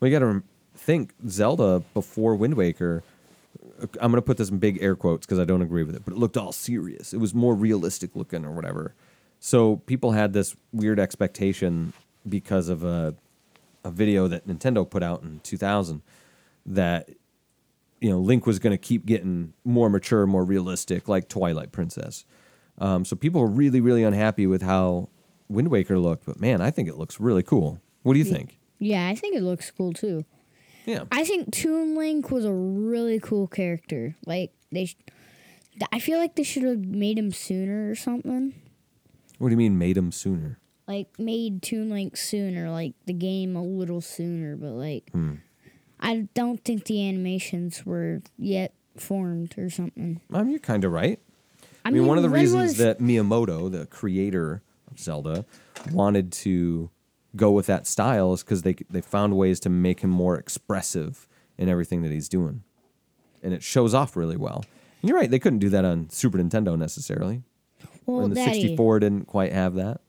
Well, 0.00 0.10
you 0.10 0.18
got 0.18 0.24
to 0.24 0.42
think 0.74 1.12
Zelda 1.28 1.82
before 1.94 2.34
Wind 2.34 2.54
Waker. 2.54 3.02
I'm 4.00 4.10
going 4.10 4.14
to 4.14 4.22
put 4.22 4.36
this 4.36 4.50
in 4.50 4.58
big 4.58 4.78
air 4.80 4.96
quotes 4.96 5.26
because 5.26 5.38
I 5.38 5.44
don't 5.44 5.62
agree 5.62 5.82
with 5.82 5.94
it, 5.94 6.04
but 6.04 6.14
it 6.14 6.18
looked 6.18 6.36
all 6.36 6.52
serious. 6.52 7.12
It 7.12 7.18
was 7.18 7.34
more 7.34 7.54
realistic 7.54 8.16
looking 8.16 8.44
or 8.44 8.52
whatever. 8.52 8.94
So 9.40 9.76
people 9.86 10.12
had 10.12 10.32
this 10.32 10.56
weird 10.72 10.98
expectation 10.98 11.92
because 12.28 12.68
of 12.68 12.84
a 12.84 13.14
a 13.84 13.90
video 13.90 14.28
that 14.28 14.46
Nintendo 14.46 14.88
put 14.88 15.02
out 15.02 15.22
in 15.22 15.40
2000 15.44 16.02
that 16.66 17.08
you 18.00 18.10
know 18.10 18.18
Link 18.18 18.46
was 18.46 18.58
going 18.58 18.72
to 18.72 18.78
keep 18.78 19.06
getting 19.06 19.54
more 19.64 19.88
mature, 19.88 20.26
more 20.26 20.44
realistic, 20.44 21.08
like 21.08 21.28
Twilight 21.28 21.72
Princess. 21.72 22.24
Um, 22.78 23.04
so 23.04 23.16
people 23.16 23.40
were 23.40 23.48
really, 23.48 23.80
really 23.80 24.04
unhappy 24.04 24.46
with 24.46 24.62
how 24.62 25.08
Wind 25.48 25.68
Waker 25.68 25.98
looked. 25.98 26.26
But 26.26 26.40
man, 26.40 26.60
I 26.60 26.70
think 26.70 26.88
it 26.88 26.96
looks 26.96 27.18
really 27.18 27.42
cool. 27.42 27.80
What 28.02 28.12
do 28.12 28.18
you 28.18 28.24
think? 28.24 28.58
Yeah, 28.78 29.08
I 29.08 29.14
think 29.14 29.36
it 29.36 29.42
looks 29.42 29.70
cool 29.70 29.92
too. 29.92 30.24
Yeah. 30.88 31.04
I 31.12 31.22
think 31.24 31.52
Toon 31.52 31.94
Link 31.94 32.30
was 32.30 32.44
a 32.46 32.52
really 32.52 33.20
cool 33.20 33.46
character. 33.46 34.16
Like 34.24 34.52
they, 34.72 34.86
sh- 34.86 34.96
I 35.92 35.98
feel 35.98 36.18
like 36.18 36.34
they 36.34 36.42
should 36.42 36.62
have 36.62 36.78
made 36.84 37.18
him 37.18 37.30
sooner 37.30 37.90
or 37.90 37.94
something. 37.94 38.54
What 39.38 39.48
do 39.48 39.52
you 39.52 39.58
mean 39.58 39.76
made 39.78 39.96
him 39.98 40.10
sooner? 40.10 40.58
Like 40.86 41.08
made 41.18 41.62
Toon 41.62 41.90
Link 41.90 42.16
sooner, 42.16 42.70
like 42.70 42.94
the 43.04 43.12
game 43.12 43.54
a 43.54 43.62
little 43.62 44.00
sooner. 44.00 44.56
But 44.56 44.70
like, 44.72 45.10
Hmm. 45.12 45.34
I 46.00 46.28
don't 46.34 46.64
think 46.64 46.84
the 46.86 47.06
animations 47.06 47.84
were 47.84 48.22
yet 48.38 48.72
formed 48.96 49.58
or 49.58 49.68
something. 49.68 50.20
Um, 50.32 50.48
you're 50.48 50.58
kind 50.58 50.84
of 50.84 50.92
right. 50.92 51.20
I, 51.84 51.88
I 51.88 51.90
mean, 51.92 52.06
one 52.06 52.16
of 52.16 52.22
the 52.22 52.30
reasons 52.30 52.62
was- 52.62 52.76
that 52.78 52.98
Miyamoto, 52.98 53.70
the 53.70 53.84
creator 53.86 54.62
of 54.90 54.98
Zelda, 54.98 55.44
wanted 55.92 56.32
to 56.32 56.88
go 57.36 57.50
with 57.50 57.66
that 57.66 57.86
style 57.86 58.32
is 58.32 58.42
because 58.42 58.62
they 58.62 58.74
they 58.90 59.00
found 59.00 59.36
ways 59.36 59.60
to 59.60 59.68
make 59.68 60.00
him 60.00 60.10
more 60.10 60.36
expressive 60.36 61.28
in 61.56 61.68
everything 61.68 62.02
that 62.02 62.12
he's 62.12 62.28
doing, 62.28 62.62
and 63.42 63.52
it 63.52 63.62
shows 63.62 63.94
off 63.94 64.16
really 64.16 64.36
well. 64.36 64.64
And 65.02 65.08
you're 65.08 65.18
right; 65.18 65.30
they 65.30 65.38
couldn't 65.38 65.58
do 65.60 65.68
that 65.70 65.84
on 65.84 66.10
Super 66.10 66.38
Nintendo 66.38 66.78
necessarily, 66.78 67.42
well, 68.06 68.20
and 68.20 68.32
the 68.32 68.36
Daddy, 68.36 68.62
64 68.62 69.00
didn't 69.00 69.26
quite 69.26 69.52
have 69.52 69.74
that. 69.74 70.00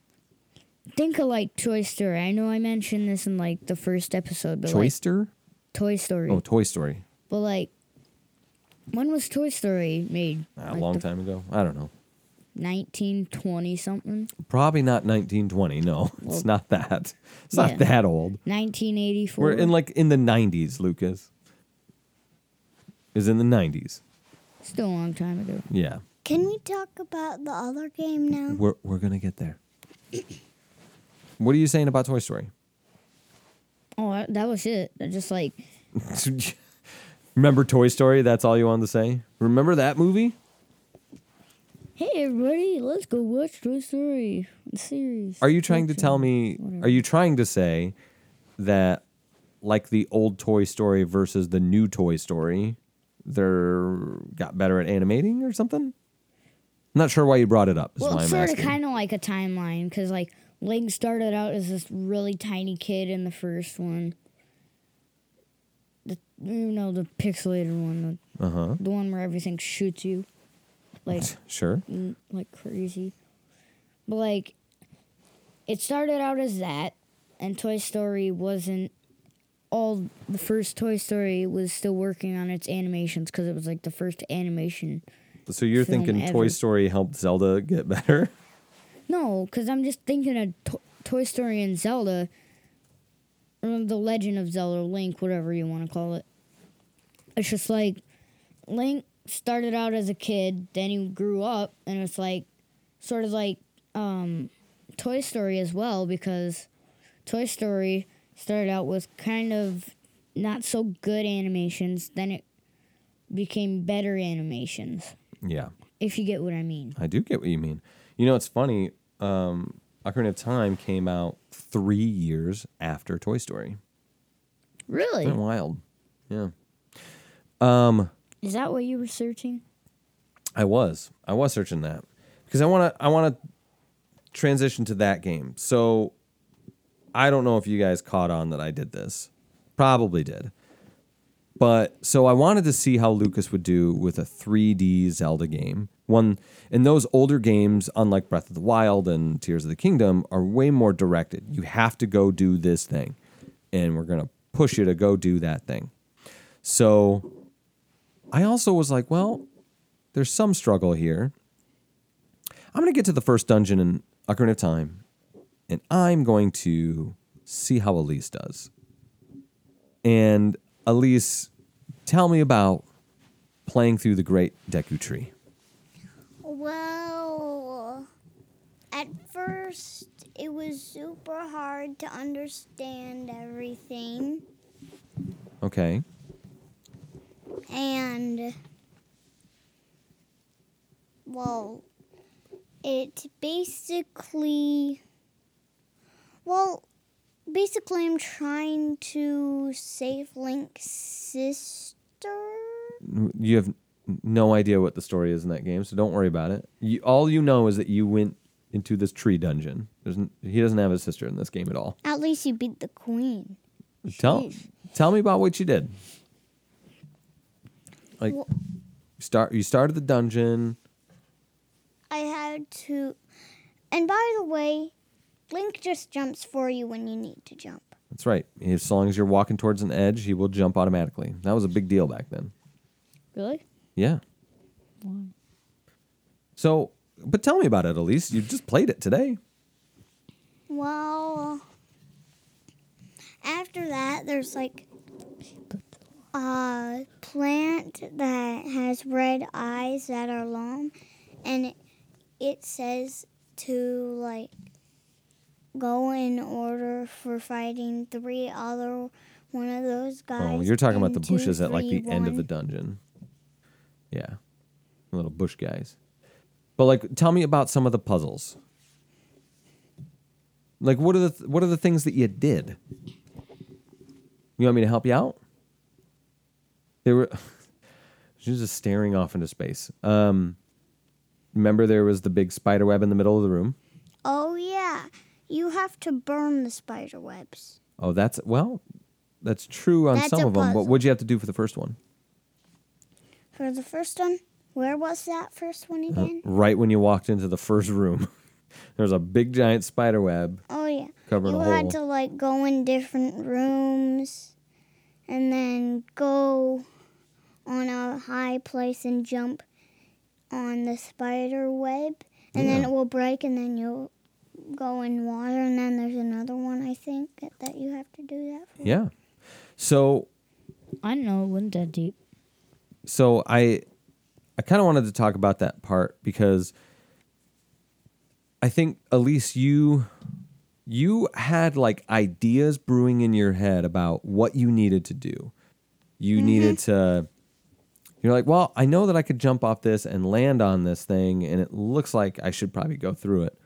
think 0.96 1.18
of 1.18 1.26
like 1.26 1.54
Toy 1.56 1.82
Story. 1.82 2.18
I 2.18 2.32
know 2.32 2.48
I 2.48 2.58
mentioned 2.58 3.08
this 3.08 3.26
in 3.26 3.36
like 3.36 3.66
the 3.66 3.76
first 3.76 4.14
episode, 4.14 4.60
but 4.60 4.72
like 4.72 4.84
Choister? 4.86 5.28
Toy 5.72 5.96
Story. 5.96 6.30
Oh, 6.30 6.40
Toy 6.40 6.62
Story. 6.64 7.04
But 7.28 7.40
like, 7.40 7.70
when 8.90 9.10
was 9.12 9.28
Toy 9.28 9.50
Story 9.50 10.06
made? 10.10 10.46
A 10.56 10.72
Like 10.72 10.80
long 10.80 10.94
the 10.94 11.00
time 11.00 11.20
ago. 11.20 11.44
I 11.52 11.62
don't 11.62 11.76
know. 11.76 11.90
1920 12.54 13.76
something. 13.76 14.28
Probably 14.48 14.82
not 14.82 15.04
1920. 15.04 15.80
No, 15.82 16.10
it's 16.22 16.44
not 16.44 16.68
that. 16.70 17.14
It's 17.44 17.56
yeah. 17.56 17.66
not 17.66 17.78
that 17.78 18.04
old. 18.04 18.32
1984. 18.44 19.42
We're 19.44 19.52
in 19.52 19.68
like 19.70 19.90
in 19.90 20.08
the 20.08 20.16
90s, 20.16 20.80
Lucas. 20.80 21.30
Is 23.14 23.26
in 23.26 23.38
the 23.38 23.44
90s. 23.44 24.00
Still 24.62 24.86
a 24.86 24.88
long 24.88 25.14
time 25.14 25.40
ago. 25.40 25.62
Yeah. 25.70 25.98
Can 26.24 26.46
we 26.46 26.58
talk 26.58 26.88
about 26.98 27.44
the 27.44 27.50
other 27.50 27.88
game 27.88 28.28
now? 28.28 28.54
We're 28.54 28.74
we're 28.82 28.98
gonna 28.98 29.18
get 29.18 29.36
there. 29.36 29.58
what 31.38 31.54
are 31.54 31.58
you 31.58 31.66
saying 31.66 31.88
about 31.88 32.06
Toy 32.06 32.20
Story? 32.20 32.50
Oh, 33.98 34.12
that- 34.12 34.32
that 34.34 34.48
was 34.48 34.64
it. 34.66 34.92
Just 34.98 35.30
like 35.30 35.54
Remember 37.34 37.64
Toy 37.64 37.88
Story? 37.88 38.22
That's 38.22 38.44
all 38.44 38.56
you 38.56 38.66
wanted 38.66 38.82
to 38.82 38.88
say. 38.88 39.22
Remember 39.38 39.74
that 39.74 39.96
movie? 39.96 40.34
Hey 42.00 42.24
everybody, 42.24 42.80
let's 42.80 43.04
go 43.04 43.20
watch 43.20 43.60
Toy 43.60 43.80
Story 43.80 44.48
series. 44.74 45.36
Are 45.42 45.50
you 45.50 45.60
trying 45.60 45.86
to 45.88 45.94
tell 45.94 46.16
me? 46.16 46.56
Whatever. 46.56 46.86
Are 46.86 46.88
you 46.88 47.02
trying 47.02 47.36
to 47.36 47.44
say 47.44 47.92
that, 48.58 49.04
like 49.60 49.90
the 49.90 50.08
old 50.10 50.38
Toy 50.38 50.64
Story 50.64 51.02
versus 51.02 51.50
the 51.50 51.60
new 51.60 51.88
Toy 51.88 52.16
Story, 52.16 52.76
they're 53.26 53.98
got 54.34 54.56
better 54.56 54.80
at 54.80 54.88
animating 54.88 55.42
or 55.42 55.52
something? 55.52 55.92
I'm 55.92 56.98
not 56.98 57.10
sure 57.10 57.26
why 57.26 57.36
you 57.36 57.46
brought 57.46 57.68
it 57.68 57.76
up. 57.76 57.92
Is 57.96 58.00
Well, 58.00 58.18
it's 58.18 58.30
sort 58.30 58.48
of 58.48 58.56
kind 58.56 58.86
of 58.86 58.92
like 58.92 59.12
a 59.12 59.18
timeline 59.18 59.90
because 59.90 60.10
like 60.10 60.32
Link 60.62 60.90
started 60.92 61.34
out 61.34 61.52
as 61.52 61.68
this 61.68 61.84
really 61.90 62.32
tiny 62.32 62.78
kid 62.78 63.10
in 63.10 63.24
the 63.24 63.30
first 63.30 63.78
one. 63.78 64.14
The 66.06 66.16
you 66.40 66.72
know 66.72 66.92
the 66.92 67.06
pixelated 67.18 67.78
one, 67.78 68.18
the, 68.38 68.46
Uh 68.46 68.50
huh. 68.50 68.76
the 68.80 68.88
one 68.88 69.12
where 69.12 69.20
everything 69.20 69.58
shoots 69.58 70.02
you, 70.02 70.24
like 71.04 71.22
Sure. 71.46 71.82
mm, 71.90 72.16
like 72.32 72.50
crazy. 72.52 73.12
But 74.08 74.16
like, 74.16 74.54
it 75.66 75.80
started 75.80 76.20
out 76.20 76.38
as 76.40 76.58
that, 76.58 76.94
and 77.38 77.58
Toy 77.58 77.78
Story 77.78 78.30
wasn't 78.30 78.90
all. 79.70 80.08
The 80.28 80.38
first 80.38 80.76
Toy 80.76 80.96
Story 80.96 81.46
was 81.46 81.72
still 81.72 81.94
working 81.94 82.36
on 82.36 82.50
its 82.50 82.68
animations 82.68 83.30
because 83.30 83.46
it 83.46 83.54
was 83.54 83.66
like 83.66 83.82
the 83.82 83.90
first 83.90 84.24
animation. 84.30 85.02
So 85.48 85.64
you're 85.66 85.84
thinking 85.84 86.24
Toy. 86.28 86.48
Story 86.48 86.88
helped 86.88 87.16
Zelda 87.16 87.60
get 87.60 87.88
better? 87.88 88.30
No, 89.08 89.46
because 89.46 89.68
I'm 89.68 89.82
just 89.82 90.00
thinking 90.02 90.36
of 90.36 90.54
to- 90.72 90.80
Toy 91.02 91.24
Story 91.24 91.62
and 91.62 91.76
Zelda, 91.78 92.28
or 93.62 93.84
the 93.84 93.96
Legend 93.96 94.38
of 94.38 94.50
Zelda, 94.52 94.82
Link, 94.82 95.20
whatever 95.20 95.52
you 95.52 95.66
want 95.66 95.86
to 95.86 95.92
call 95.92 96.14
it. 96.14 96.24
It's 97.36 97.48
just 97.50 97.68
like 97.70 98.02
Link 98.68 99.04
started 99.30 99.74
out 99.74 99.94
as 99.94 100.08
a 100.08 100.14
kid, 100.14 100.68
then 100.72 100.90
he 100.90 101.08
grew 101.08 101.42
up, 101.42 101.74
and 101.86 101.98
it's 102.02 102.18
like 102.18 102.44
sort 102.98 103.24
of 103.24 103.30
like 103.30 103.58
um, 103.94 104.50
Toy 104.96 105.20
Story 105.20 105.58
as 105.58 105.72
well, 105.72 106.06
because 106.06 106.68
Toy 107.24 107.44
Story 107.44 108.06
started 108.34 108.70
out 108.70 108.86
with 108.86 109.14
kind 109.16 109.52
of 109.52 109.90
not 110.34 110.64
so 110.64 110.94
good 111.00 111.26
animations, 111.26 112.10
then 112.14 112.30
it 112.30 112.44
became 113.32 113.82
better 113.82 114.16
animations, 114.16 115.14
Yeah. 115.42 115.68
if 116.00 116.18
you 116.18 116.24
get 116.24 116.42
what 116.42 116.52
I 116.54 116.62
mean. 116.62 116.94
I 116.98 117.06
do 117.06 117.20
get 117.20 117.40
what 117.40 117.48
you 117.48 117.58
mean. 117.58 117.80
You 118.16 118.26
know, 118.26 118.34
it's 118.34 118.48
funny. 118.48 118.90
Um, 119.20 119.80
Ocarina 120.04 120.28
of 120.30 120.34
Time 120.36 120.76
came 120.76 121.06
out 121.08 121.36
three 121.50 121.96
years 121.96 122.66
after 122.80 123.18
Toy 123.18 123.38
Story. 123.38 123.76
Really? 124.88 125.30
Wild? 125.30 125.76
Yeah. 126.28 126.48
Um, 127.60 128.10
Is 128.42 128.54
that 128.54 128.72
what 128.72 128.84
you 128.84 128.98
were 128.98 129.06
searching? 129.06 129.62
I 130.56 130.64
was. 130.64 131.10
I 131.26 131.32
was 131.34 131.52
searching 131.52 131.82
that 131.82 132.04
because 132.44 132.60
I 132.60 132.66
want 132.66 132.94
to. 132.94 133.04
I 133.04 133.08
want 133.08 133.34
to 133.34 133.48
transition 134.32 134.84
to 134.86 134.94
that 134.94 135.22
game. 135.22 135.54
So, 135.56 136.12
I 137.14 137.30
don't 137.30 137.44
know 137.44 137.56
if 137.56 137.66
you 137.66 137.78
guys 137.78 138.00
caught 138.00 138.30
on 138.30 138.50
that 138.50 138.60
I 138.60 138.70
did 138.70 138.92
this. 138.92 139.30
Probably 139.76 140.24
did. 140.24 140.52
But 141.58 141.98
so 142.04 142.24
I 142.24 142.32
wanted 142.32 142.64
to 142.64 142.72
see 142.72 142.96
how 142.96 143.10
Lucas 143.10 143.52
would 143.52 143.62
do 143.62 143.92
with 143.92 144.18
a 144.18 144.22
3D 144.22 145.10
Zelda 145.10 145.46
game. 145.46 145.90
One 146.06 146.38
in 146.70 146.84
those 146.84 147.06
older 147.12 147.38
games, 147.38 147.90
unlike 147.94 148.30
Breath 148.30 148.48
of 148.48 148.54
the 148.54 148.60
Wild 148.60 149.06
and 149.06 149.40
Tears 149.40 149.64
of 149.64 149.68
the 149.68 149.76
Kingdom, 149.76 150.24
are 150.30 150.42
way 150.42 150.70
more 150.70 150.92
directed. 150.94 151.44
You 151.50 151.62
have 151.62 151.98
to 151.98 152.06
go 152.06 152.30
do 152.30 152.56
this 152.56 152.86
thing, 152.86 153.14
and 153.72 153.94
we're 153.94 154.04
gonna 154.04 154.30
push 154.52 154.78
you 154.78 154.84
to 154.86 154.94
go 154.94 155.16
do 155.16 155.38
that 155.40 155.66
thing. 155.66 155.90
So 156.62 157.30
I 158.32 158.42
also 158.44 158.72
was 158.72 158.90
like, 158.90 159.10
well, 159.10 159.46
there's 160.12 160.30
some 160.30 160.54
struggle 160.54 160.92
here. 160.92 161.32
I'm 162.74 162.82
gonna 162.82 162.92
get 162.92 163.04
to 163.06 163.12
the 163.12 163.20
first 163.20 163.46
dungeon 163.48 163.80
in 163.80 164.02
Ocarina 164.28 164.50
of 164.52 164.56
Time, 164.56 165.04
and 165.68 165.80
I'm 165.90 166.24
going 166.24 166.52
to 166.52 167.16
see 167.44 167.80
how 167.80 167.94
Elise 167.94 168.30
does. 168.30 168.70
And 170.04 170.56
Elise, 170.86 171.50
tell 172.06 172.28
me 172.28 172.40
about 172.40 172.84
playing 173.66 173.98
through 173.98 174.14
the 174.14 174.22
Great 174.22 174.54
Deku 174.70 174.98
Tree. 174.98 175.32
Well, 176.42 178.06
at 178.92 179.08
first 179.32 180.08
it 180.38 180.52
was 180.52 180.82
super 180.82 181.40
hard 181.40 181.98
to 181.98 182.06
understand 182.06 183.30
everything, 183.30 184.42
Okay. 185.62 186.02
And 187.70 188.54
well, 191.26 191.82
it 192.82 193.26
basically. 193.40 195.02
Well, 196.44 196.84
basically, 197.50 198.06
I'm 198.06 198.18
trying 198.18 198.96
to 198.98 199.72
save 199.72 200.36
Link's 200.36 200.90
sister. 200.90 202.28
You 203.38 203.56
have 203.56 203.72
no 204.22 204.54
idea 204.54 204.80
what 204.80 204.94
the 204.94 205.02
story 205.02 205.32
is 205.32 205.44
in 205.44 205.50
that 205.50 205.64
game, 205.64 205.84
so 205.84 205.96
don't 205.96 206.12
worry 206.12 206.26
about 206.26 206.50
it. 206.50 206.68
You, 206.80 207.00
all 207.00 207.30
you 207.30 207.42
know 207.42 207.66
is 207.68 207.76
that 207.76 207.88
you 207.88 208.06
went 208.06 208.36
into 208.72 208.96
this 208.96 209.12
tree 209.12 209.38
dungeon. 209.38 209.88
There's, 210.02 210.16
n- 210.16 210.30
he 210.42 210.60
doesn't 210.60 210.78
have 210.78 210.92
a 210.92 210.98
sister 210.98 211.26
in 211.26 211.36
this 211.36 211.50
game 211.50 211.68
at 211.68 211.76
all. 211.76 211.96
At 212.04 212.20
least 212.20 212.46
you 212.46 212.54
beat 212.54 212.80
the 212.80 212.88
queen. 212.88 213.56
Tell 214.18 214.50
tell 214.94 215.12
me 215.12 215.20
about 215.20 215.40
what 215.40 215.60
you 215.60 215.66
did. 215.66 215.90
Like 218.20 218.34
Well- 218.34 218.48
start 219.18 219.52
you 219.52 219.62
started 219.62 219.94
the 219.94 220.00
dungeon. 220.00 220.76
I 222.10 222.18
had 222.18 222.70
to. 222.70 223.14
And 223.92 224.06
by 224.06 224.34
the 224.38 224.44
way, 224.44 224.92
Link 225.52 225.80
just 225.80 226.10
jumps 226.10 226.44
for 226.44 226.68
you 226.70 226.86
when 226.86 227.06
you 227.06 227.16
need 227.16 227.44
to 227.46 227.54
jump. 227.54 227.82
That's 228.10 228.26
right. 228.26 228.46
As 228.60 228.90
long 228.90 229.08
as 229.08 229.16
you're 229.16 229.26
walking 229.26 229.56
towards 229.56 229.82
an 229.82 229.92
edge, 229.92 230.24
he 230.24 230.34
will 230.34 230.48
jump 230.48 230.76
automatically. 230.76 231.34
That 231.42 231.52
was 231.52 231.64
a 231.64 231.68
big 231.68 231.86
deal 231.88 232.06
back 232.08 232.28
then. 232.28 232.52
Really? 233.36 233.64
Yeah. 233.94 234.18
Why? 235.02 235.26
So, 236.56 236.90
but 237.24 237.42
tell 237.42 237.58
me 237.58 237.66
about 237.66 237.86
it, 237.86 237.96
Elise. 237.96 238.32
You 238.32 238.42
just 238.42 238.66
played 238.66 238.90
it 238.90 239.00
today. 239.00 239.38
Well, 240.68 241.60
after 243.44 243.86
that, 243.88 244.26
there's 244.26 244.54
like 244.54 244.88
a 246.34 247.06
plant 247.20 248.02
that 248.16 248.66
has 248.66 249.04
red 249.04 249.44
eyes 249.52 250.06
that 250.06 250.28
are 250.30 250.44
long, 250.44 250.92
and 251.44 251.66
it, 251.66 251.76
it 252.38 252.64
says 252.64 253.26
to 253.56 254.18
like 254.20 254.50
go 255.78 256.12
in 256.12 256.40
order 256.40 257.06
for 257.06 257.38
fighting 257.38 258.06
three 258.06 258.50
other 258.54 259.08
one 259.50 259.68
of 259.68 259.84
those 259.84 260.22
oh, 260.22 260.38
guys. 260.38 260.58
Oh, 260.58 260.60
you're 260.60 260.76
talking 260.76 260.96
about 260.96 261.12
the 261.12 261.20
two, 261.20 261.34
bushes 261.34 261.60
at 261.60 261.70
like 261.70 261.84
the 261.84 262.00
three, 262.00 262.10
end 262.10 262.26
of 262.26 262.36
the 262.36 262.42
dungeon. 262.42 262.98
Yeah. 264.10 264.34
Little 265.12 265.30
bush 265.30 265.56
guys. 265.56 265.96
But 266.76 266.84
like 266.84 267.14
tell 267.14 267.32
me 267.32 267.42
about 267.42 267.68
some 267.68 267.86
of 267.86 267.92
the 267.92 267.98
puzzles. 267.98 268.56
Like 270.80 270.98
what 270.98 271.16
are 271.16 271.20
the 271.20 271.30
th- 271.30 271.48
what 271.48 271.62
are 271.62 271.66
the 271.66 271.76
things 271.76 272.04
that 272.04 272.14
you 272.14 272.28
did? 272.28 272.76
You 274.56 274.66
want 274.66 274.76
me 274.76 274.82
to 274.82 274.88
help 274.88 275.06
you 275.06 275.14
out? 275.14 275.36
They 277.04 277.12
were 277.12 277.30
she 278.38 278.50
was 278.50 278.60
just 278.60 278.74
staring 278.74 279.14
off 279.14 279.34
into 279.34 279.46
space. 279.46 279.90
Um 280.02 280.56
remember 281.54 281.86
there 281.86 282.04
was 282.04 282.22
the 282.22 282.30
big 282.30 282.52
spider 282.52 282.86
web 282.86 283.02
in 283.02 283.08
the 283.08 283.14
middle 283.14 283.36
of 283.36 283.42
the 283.42 283.50
room? 283.50 283.74
Oh 284.24 284.54
yeah, 284.54 285.06
you 285.48 285.70
have 285.70 285.98
to 286.00 286.12
burn 286.12 286.64
the 286.64 286.70
spider 286.70 287.18
webs. 287.20 287.80
Oh, 287.98 288.12
that's 288.12 288.40
well, 288.44 288.80
that's 289.42 289.66
true 289.66 290.08
on 290.08 290.16
That's 290.16 290.30
some 290.30 290.44
of 290.44 290.54
them. 290.54 290.72
But 290.72 290.84
what'd 290.84 291.04
you 291.04 291.10
have 291.10 291.18
to 291.18 291.24
do 291.24 291.38
for 291.38 291.46
the 291.46 291.52
first 291.52 291.76
one? 291.76 291.96
For 293.52 293.70
the 293.70 293.82
first 293.82 294.18
one, 294.18 294.38
where 294.72 294.96
was 294.96 295.24
that 295.26 295.52
first 295.52 295.90
one 295.90 296.04
again? 296.04 296.40
right 296.44 296.78
when 296.78 296.90
you 296.90 296.98
walked 296.98 297.28
into 297.28 297.48
the 297.48 297.58
first 297.58 297.90
room. 297.90 298.28
there 298.96 299.04
was 299.04 299.12
a 299.12 299.18
big 299.18 299.52
giant 299.52 299.84
spider 299.84 300.20
web 300.20 300.60
Oh 300.70 300.86
yeah. 300.86 301.08
covering 301.28 301.54
you 301.54 301.60
had 301.60 301.90
to 301.90 302.00
like 302.00 302.36
go 302.36 302.64
in 302.64 302.84
different 302.84 303.44
rooms 303.46 304.54
and 305.30 305.52
then 305.52 306.02
go 306.16 306.84
on 307.66 307.88
a 307.88 308.18
high 308.18 308.58
place 308.58 309.04
and 309.04 309.24
jump 309.24 309.62
on 310.50 310.84
the 310.84 310.96
spider 310.96 311.70
web 311.70 312.14
and 312.52 312.68
then 312.68 312.82
it 312.84 312.90
will 312.90 313.04
break 313.04 313.44
and 313.44 313.56
then 313.56 313.78
you'll 313.78 314.10
go 314.74 315.02
in 315.02 315.24
water 315.24 315.56
and 315.60 315.78
then 315.78 315.96
there's 315.96 316.16
another 316.16 316.56
one 316.56 316.82
I 316.82 316.94
think 316.94 317.30
that, 317.40 317.52
that 317.60 317.76
you 317.76 317.92
have 317.92 318.10
to 318.16 318.22
do 318.22 318.58
that 318.58 318.66
for. 318.76 318.82
yeah. 318.82 319.08
So 319.76 320.26
I 321.02 321.14
don't 321.14 321.24
know 321.24 321.44
it 321.44 321.46
wasn't 321.46 321.74
that 321.74 321.92
deep. 321.92 322.16
so 323.06 323.44
I 323.46 323.82
I 324.58 324.62
kind 324.62 324.80
of 324.80 324.86
wanted 324.86 325.04
to 325.04 325.12
talk 325.12 325.36
about 325.36 325.60
that 325.60 325.80
part 325.80 326.18
because 326.24 326.72
I 328.60 328.68
think 328.68 328.98
Elise 329.12 329.54
you 329.56 330.06
you 330.86 331.28
had 331.34 331.76
like 331.76 332.04
ideas 332.08 332.78
brewing 332.78 333.20
in 333.20 333.32
your 333.32 333.52
head 333.52 333.84
about 333.84 334.24
what 334.24 334.54
you 334.54 334.70
needed 334.70 335.04
to 335.06 335.14
do. 335.14 335.52
You 336.18 336.38
mm-hmm. 336.38 336.46
needed 336.46 336.78
to 336.80 337.28
you're 338.22 338.32
like, 338.32 338.46
well, 338.46 338.72
I 338.76 338.84
know 338.84 339.06
that 339.06 339.16
I 339.16 339.22
could 339.22 339.38
jump 339.38 339.64
off 339.64 339.82
this 339.82 340.04
and 340.04 340.30
land 340.30 340.60
on 340.60 340.84
this 340.84 341.04
thing, 341.04 341.44
and 341.44 341.60
it 341.60 341.72
looks 341.72 342.12
like 342.12 342.38
I 342.42 342.50
should 342.50 342.72
probably 342.72 342.96
go 342.96 343.14
through 343.14 343.44
it, 343.44 343.58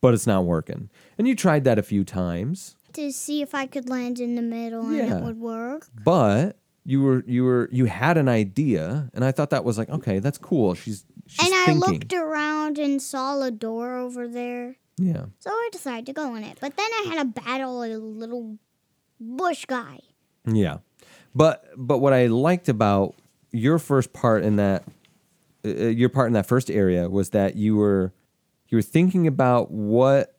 but 0.00 0.12
it's 0.14 0.26
not 0.26 0.44
working. 0.44 0.90
And 1.16 1.26
you 1.26 1.34
tried 1.34 1.64
that 1.64 1.78
a 1.78 1.82
few 1.82 2.04
times, 2.04 2.76
To 2.92 3.10
see 3.12 3.40
if 3.40 3.54
I 3.54 3.66
could 3.66 3.88
land 3.88 4.20
in 4.20 4.34
the 4.34 4.42
middle 4.42 4.86
and 4.86 5.12
it 5.12 5.22
would 5.22 5.40
work. 5.40 5.88
but 6.04 6.58
you 6.84 7.02
were 7.02 7.22
you 7.26 7.44
were 7.44 7.68
you 7.72 7.86
had 7.86 8.16
an 8.18 8.28
idea, 8.28 9.10
and 9.14 9.24
I 9.24 9.32
thought 9.32 9.50
that 9.50 9.64
was 9.64 9.78
like, 9.78 9.88
okay, 9.88 10.18
that's 10.18 10.38
cool. 10.38 10.74
She's 10.74 11.04
she's 11.26 11.46
and 11.46 11.54
I 11.54 11.64
thinking. 11.66 11.92
looked 11.92 12.12
around 12.12 12.78
and 12.78 13.00
saw 13.00 13.40
a 13.42 13.50
door 13.50 13.96
over 13.96 14.28
there. 14.28 14.76
Yeah, 14.98 15.26
So 15.38 15.50
I 15.50 15.68
decided 15.72 16.06
to 16.06 16.12
go 16.12 16.34
in 16.34 16.42
it. 16.42 16.58
But 16.60 16.76
then 16.76 16.86
I 16.86 17.04
had 17.08 17.18
to 17.34 17.40
battle 17.40 17.80
with 17.80 17.92
a 17.92 17.98
little 17.98 18.58
bush 19.20 19.64
guy. 19.66 20.00
yeah. 20.44 20.78
But 21.34 21.64
but 21.76 21.98
what 21.98 22.12
I 22.12 22.26
liked 22.26 22.68
about 22.68 23.14
your 23.52 23.78
first 23.78 24.12
part 24.12 24.42
in 24.42 24.56
that 24.56 24.84
uh, 25.64 25.68
uh, 25.68 25.72
your 25.88 26.08
part 26.08 26.26
in 26.26 26.32
that 26.32 26.46
first 26.46 26.70
area 26.70 27.08
was 27.08 27.30
that 27.30 27.56
you 27.56 27.76
were 27.76 28.12
you 28.68 28.76
were 28.78 28.82
thinking 28.82 29.26
about 29.26 29.70
what 29.70 30.36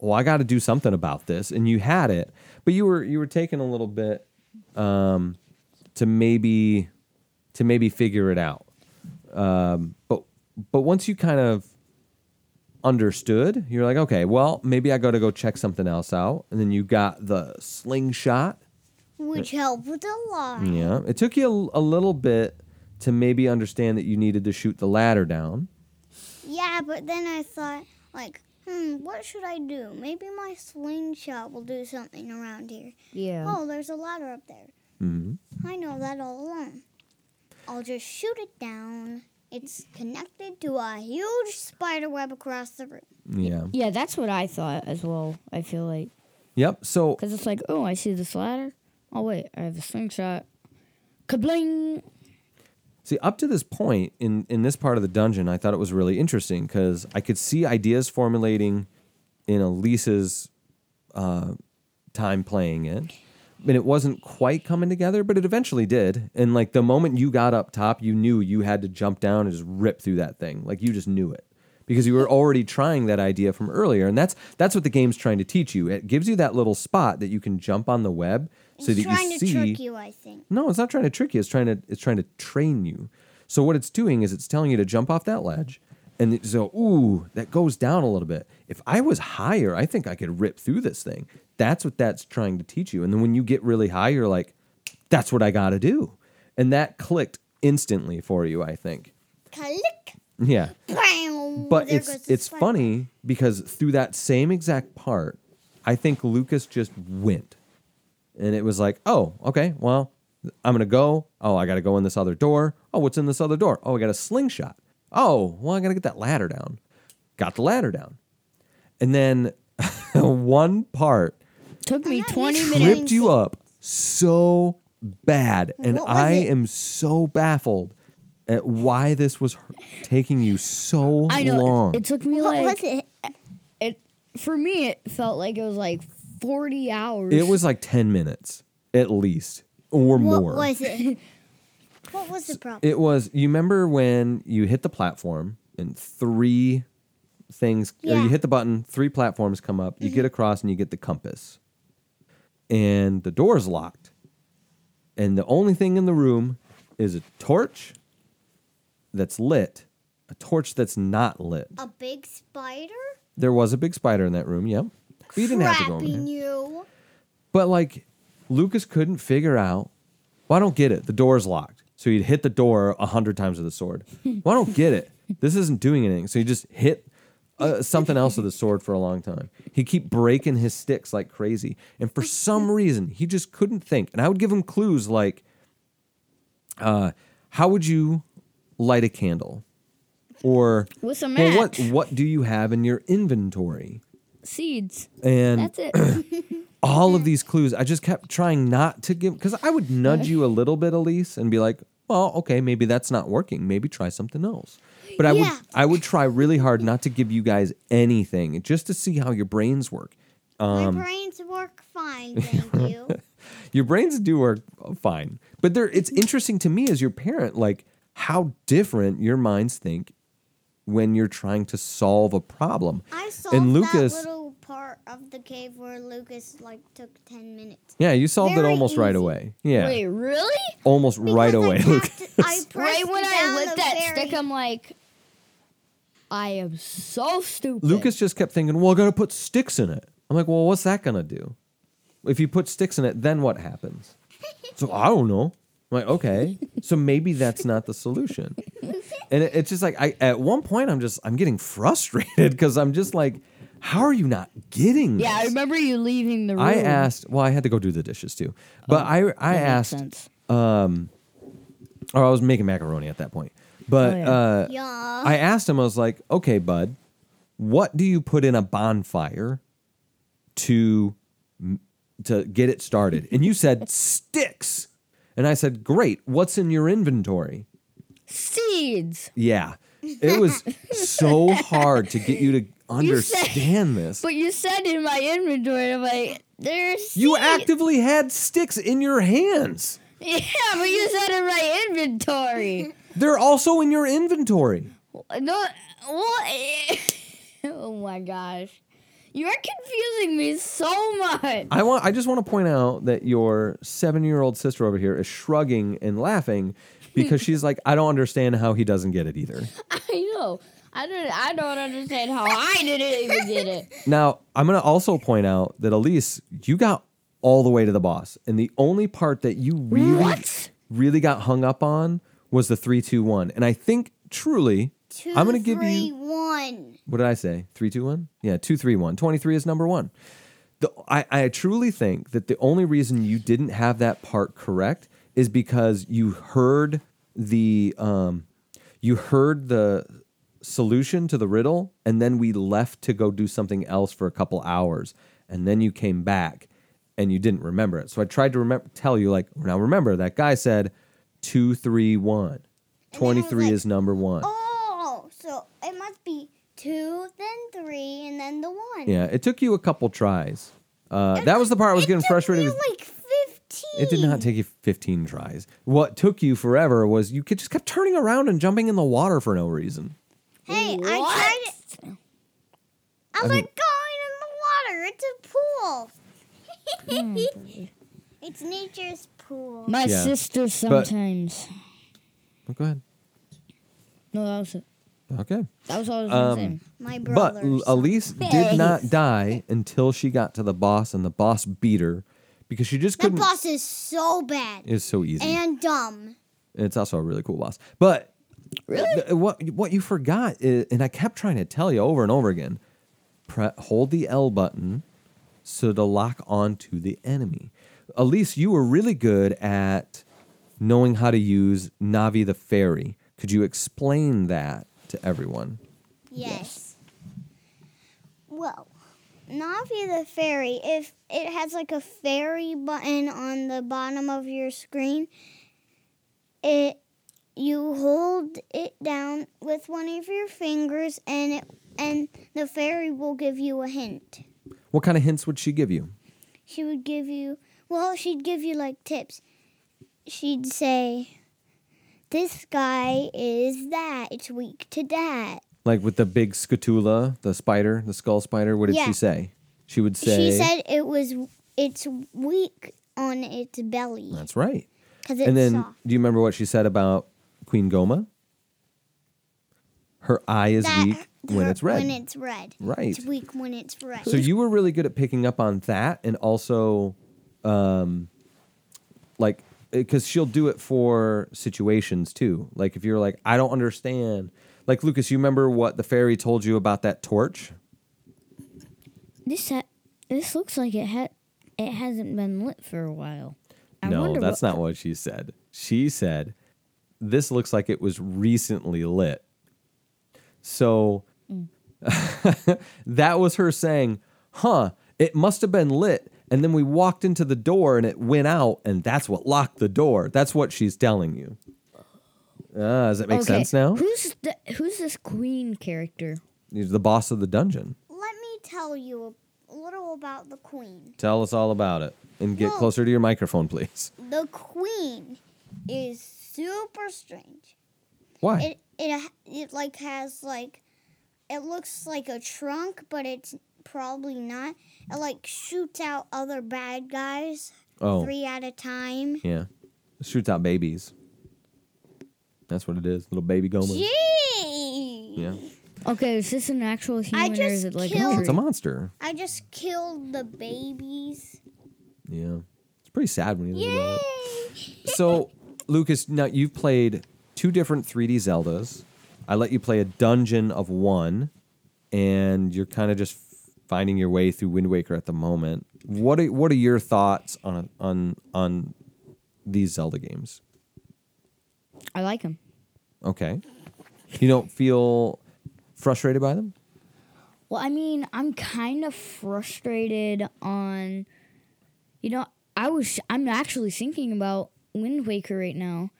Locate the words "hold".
403.78-404.10, 427.94-428.58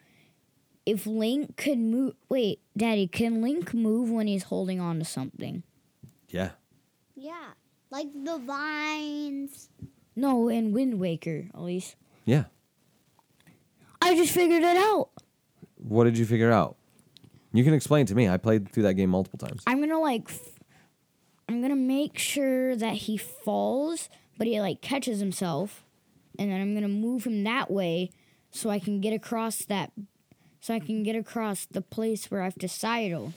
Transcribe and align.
If 0.86 1.06
Link 1.06 1.56
could 1.56 1.78
move, 1.78 2.14
wait, 2.28 2.60
Daddy, 2.76 3.06
can 3.06 3.42
Link 3.42 3.74
move 3.74 4.10
when 4.10 4.26
he's 4.26 4.44
holding 4.44 4.80
on 4.80 4.98
to 4.98 5.04
something? 5.04 5.62
Yeah. 6.28 6.50
Yeah, 7.14 7.50
like 7.90 8.06
the 8.14 8.38
vines. 8.38 9.68
No, 10.16 10.48
in 10.48 10.72
Wind 10.72 10.98
Waker, 10.98 11.48
at 11.52 11.60
least. 11.60 11.96
Yeah. 12.24 12.44
I 14.00 14.14
just 14.16 14.32
figured 14.32 14.62
it 14.62 14.76
out. 14.76 15.10
What 15.76 16.04
did 16.04 16.16
you 16.16 16.24
figure 16.24 16.50
out? 16.50 16.76
You 17.52 17.64
can 17.64 17.74
explain 17.74 18.06
to 18.06 18.14
me. 18.14 18.28
I 18.28 18.36
played 18.36 18.70
through 18.72 18.84
that 18.84 18.94
game 18.94 19.10
multiple 19.10 19.38
times. 19.38 19.62
I'm 19.66 19.80
gonna 19.80 19.98
like, 20.00 20.24
f- 20.28 20.58
I'm 21.48 21.60
gonna 21.62 21.76
make 21.76 22.18
sure 22.18 22.76
that 22.76 22.94
he 22.94 23.16
falls, 23.16 24.08
but 24.36 24.46
he 24.46 24.60
like 24.60 24.80
catches 24.80 25.18
himself, 25.20 25.84
and 26.38 26.50
then 26.50 26.60
I'm 26.60 26.74
gonna 26.74 26.88
move 26.88 27.24
him 27.24 27.44
that 27.44 27.70
way, 27.70 28.10
so 28.50 28.70
I 28.70 28.78
can 28.78 29.00
get 29.00 29.12
across 29.12 29.64
that, 29.66 29.92
so 30.60 30.74
I 30.74 30.80
can 30.80 31.02
get 31.02 31.16
across 31.16 31.66
the 31.66 31.80
place 31.82 32.30
where 32.30 32.40
I 32.42 32.44
have 32.44 32.58
to 32.58 32.68
sidle. 32.68 33.32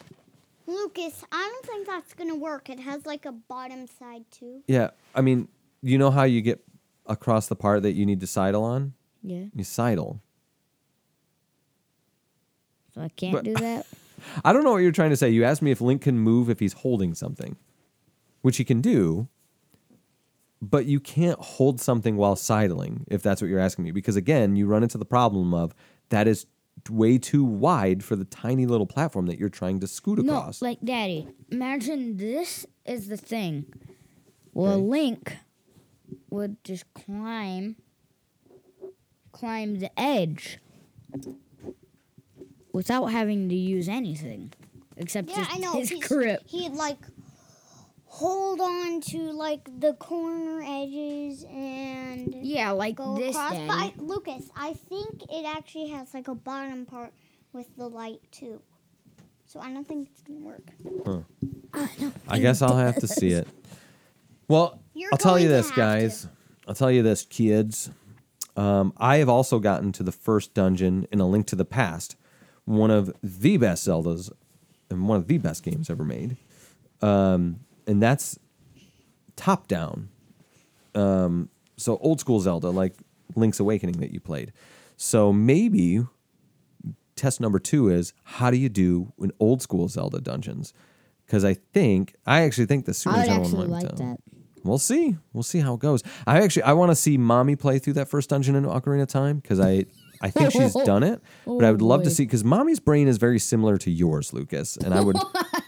Lucas, 0.67 1.24
I 1.32 1.50
don't 1.52 1.65
think 1.65 1.88
that's 1.88 2.13
gonna 2.13 2.36
work. 2.36 2.69
It 2.69 2.80
has 2.80 3.06
like 3.06 3.26
a 3.26 3.32
bottom 3.32 3.88
side 3.88 4.24
too. 4.32 4.63
Yeah. 4.67 4.91
I 5.13 5.21
mean, 5.21 5.47
you 5.82 5.97
know 5.97 6.12
how 6.12 6.24
you 6.24 6.41
get 6.41 6.63
across 7.06 7.47
the 7.47 7.56
part 7.56 7.82
that 7.84 7.93
you 7.93 8.06
need 8.06 8.19
to 8.21 8.28
sidle 8.28 8.63
on? 8.63 8.93
Yeah, 9.24 9.45
You 9.54 9.63
sidle. 9.63 10.21
so 12.93 13.02
I 13.02 13.10
can't 13.10 13.34
But- 13.34 13.45
do 13.45 13.54
that. 13.56 13.86
I 14.45 14.54
don't 14.54 14.63
know 14.63 14.71
what 14.71 14.78
you're 14.78 14.91
trying 14.91 15.10
to 15.10 15.17
say. 15.17 15.30
You 15.30 15.43
asked 15.43 15.62
me 15.63 15.71
if 15.71 15.82
Link 15.82 16.04
can 16.04 16.17
move 16.19 16.50
if 16.50 16.60
he's 16.60 16.74
holding 16.74 17.13
something, 17.15 17.56
which 18.41 18.58
he 18.58 18.63
can 18.63 18.80
do, 18.82 19.28
but 20.62 20.86
you 20.86 21.00
can't 21.00 21.39
hold 21.39 21.82
something 21.82 22.17
while 22.17 22.36
sidling, 22.36 23.06
if 23.10 23.21
that's 23.24 23.41
what 23.41 23.50
you're 23.50 23.60
asking 23.60 23.84
me. 23.86 23.91
Because 23.91 24.15
again, 24.15 24.56
you 24.56 24.67
run 24.67 24.84
into 24.84 24.97
the 24.97 25.06
problem 25.06 25.54
of 25.54 25.74
that 26.10 26.28
is 26.28 26.45
way 26.89 27.17
too 27.17 27.43
wide 27.43 28.04
for 28.04 28.15
the 28.15 28.26
tiny 28.26 28.65
little 28.65 28.86
platform 28.88 29.26
that 29.28 29.38
you're 29.39 29.50
trying 29.50 29.80
to 29.80 29.88
scoot 29.88 30.19
across 30.19 30.28
No, 30.32 30.38
across. 30.39 30.62
like 30.62 30.80
Daddy, 30.84 31.28
imagine 31.50 32.17
this 32.17 32.65
is 32.86 33.08
the 33.08 33.17
thing. 33.17 33.65
Well, 34.54 34.74
Okay. 34.74 34.82
Link 34.84 35.38
would 36.30 36.63
just 36.63 36.86
climb, 36.93 37.76
climb 39.32 39.80
the 39.80 39.89
edge 40.00 40.60
without 42.74 43.08
having 43.08 43.50
to 43.50 43.56
use 43.56 43.88
anything 43.89 44.52
except 44.97 45.30
Yeah, 45.30 45.38
just 45.38 45.54
I 45.54 45.58
know. 45.58 45.74
his 45.74 45.89
He's- 45.89 46.08
grip. 46.08 46.41
He'd 46.47 46.74
like 46.74 47.00
hold 48.13 48.60
on 48.60 49.00
to 49.00 49.32
like 49.32 49.69
the 49.80 49.93
corner 49.93 50.62
edges 50.67 51.45
and 51.45 52.36
Yeah, 52.41 52.71
like 52.71 52.95
go 52.95 53.15
this, 53.15 53.34
across. 53.34 53.54
But 53.54 53.69
I, 53.69 53.93
Lucas, 53.97 54.50
I 54.54 54.74
think 54.74 55.24
it 55.30 55.45
actually 55.45 55.88
has 55.88 56.13
like 56.13 56.28
a 56.28 56.36
bottom 56.36 56.86
part 56.86 57.13
with 57.54 57.74
the 57.78 57.88
light 57.88 58.19
too. 58.32 58.62
So 59.45 59.62
I 59.62 59.71
don't 59.71 59.88
think 59.88 60.10
it's 60.12 60.21
gonna 60.24 60.39
work. 60.41 60.62
I 61.74 62.12
I 62.28 62.39
guess 62.39 62.62
I'll 62.62 62.76
have 62.78 62.97
to 62.97 63.08
see 63.08 63.30
it. 63.30 63.47
Well, 64.50 64.82
You're 64.93 65.10
I'll 65.13 65.17
tell 65.17 65.39
you 65.39 65.47
this, 65.47 65.67
have 65.67 65.78
guys. 65.78 66.28
I'll 66.67 66.76
tell 66.76 66.91
you 66.91 67.04
this, 67.04 67.24
kids. 67.24 67.89
Um, 68.58 68.91
I 68.97 69.17
have 69.17 69.30
also 69.30 69.60
gotten 69.60 69.93
to 69.93 70.04
the 70.04 70.12
first 70.12 70.54
dungeon 70.54 71.08
in 71.13 71.21
A 71.21 71.28
Link 71.28 71.47
to 71.47 71.56
the 71.56 71.63
Past, 71.63 72.17
one 72.65 72.91
of 72.91 73.13
the 73.24 73.56
best 73.56 73.88
Zeldas 73.88 74.30
and 74.89 75.08
one 75.08 75.17
of 75.17 75.28
the 75.28 75.38
best 75.38 75.63
games 75.63 75.89
ever 75.89 76.04
made. 76.04 76.36
Um, 77.02 77.62
and 77.88 78.02
that's 78.02 78.38
top 79.36 79.67
down. 79.67 80.10
Um, 80.94 81.50
so 81.78 81.98
old 81.98 82.20
school 82.20 82.39
Zelda, 82.39 82.70
like 82.70 82.96
Link's 83.36 83.60
Awakening 83.60 84.00
that 84.00 84.12
you 84.12 84.20
played. 84.20 84.54
So 84.98 85.34
maybe 85.34 86.06
test 87.15 87.41
number 87.41 87.60
two 87.60 87.89
is 87.89 88.13
how 88.24 88.52
do 88.52 88.58
you 88.58 88.70
do 88.70 89.13
in 89.20 89.32
old 89.39 89.62
school 89.62 89.88
Zelda 89.88 90.20
dungeons? 90.22 90.74
Because 91.26 91.46
I 91.46 91.54
think 91.54 92.15
I 92.26 92.41
actually 92.41 92.65
think 92.65 92.86
the 92.86 92.94
Super 92.94 93.15
I 93.15 93.20
would 93.22 93.30
actually 93.30 93.58
one 93.58 93.70
might 93.70 93.84
like 93.84 93.96
that. 93.96 94.17
We'll 94.63 94.78
see. 94.78 95.17
We'll 95.34 95.44
see 95.44 95.60
how 95.60 95.74
it 95.74 95.80
goes. 95.80 96.04
I 96.28 96.41
actually 96.41 96.63
I 96.63 96.74
want 96.74 96.91
to 96.91 96.96
see 96.96 97.17
mommy 97.17 97.56
play 97.56 97.80
through 97.80 97.94
that 97.94 98.10
first 98.10 98.30
dungeon 98.30 98.56
in 98.56 98.65
Ocarina 98.65 99.04
of 99.04 99.08
Time 99.08 99.39
because 99.39 99.60
I 99.60 99.86
I 100.22 100.30
think 100.30 100.52
she's 100.52 100.74
done 100.86 101.04
it, 101.04 101.22
but 101.46 101.63
I 101.63 101.72
would 101.72 101.82
love 101.82 102.04
to 102.04 102.12
see 102.12 102.24
because 102.24 102.44
mommy's 102.44 102.80
brain 102.80 103.08
is 103.08 103.17
very 103.17 103.39
similar 103.39 103.78
to 103.80 103.89
yours, 103.89 104.34
Lucas, 104.34 104.78
and 104.78 104.94
I 104.94 105.02
would 105.02 105.17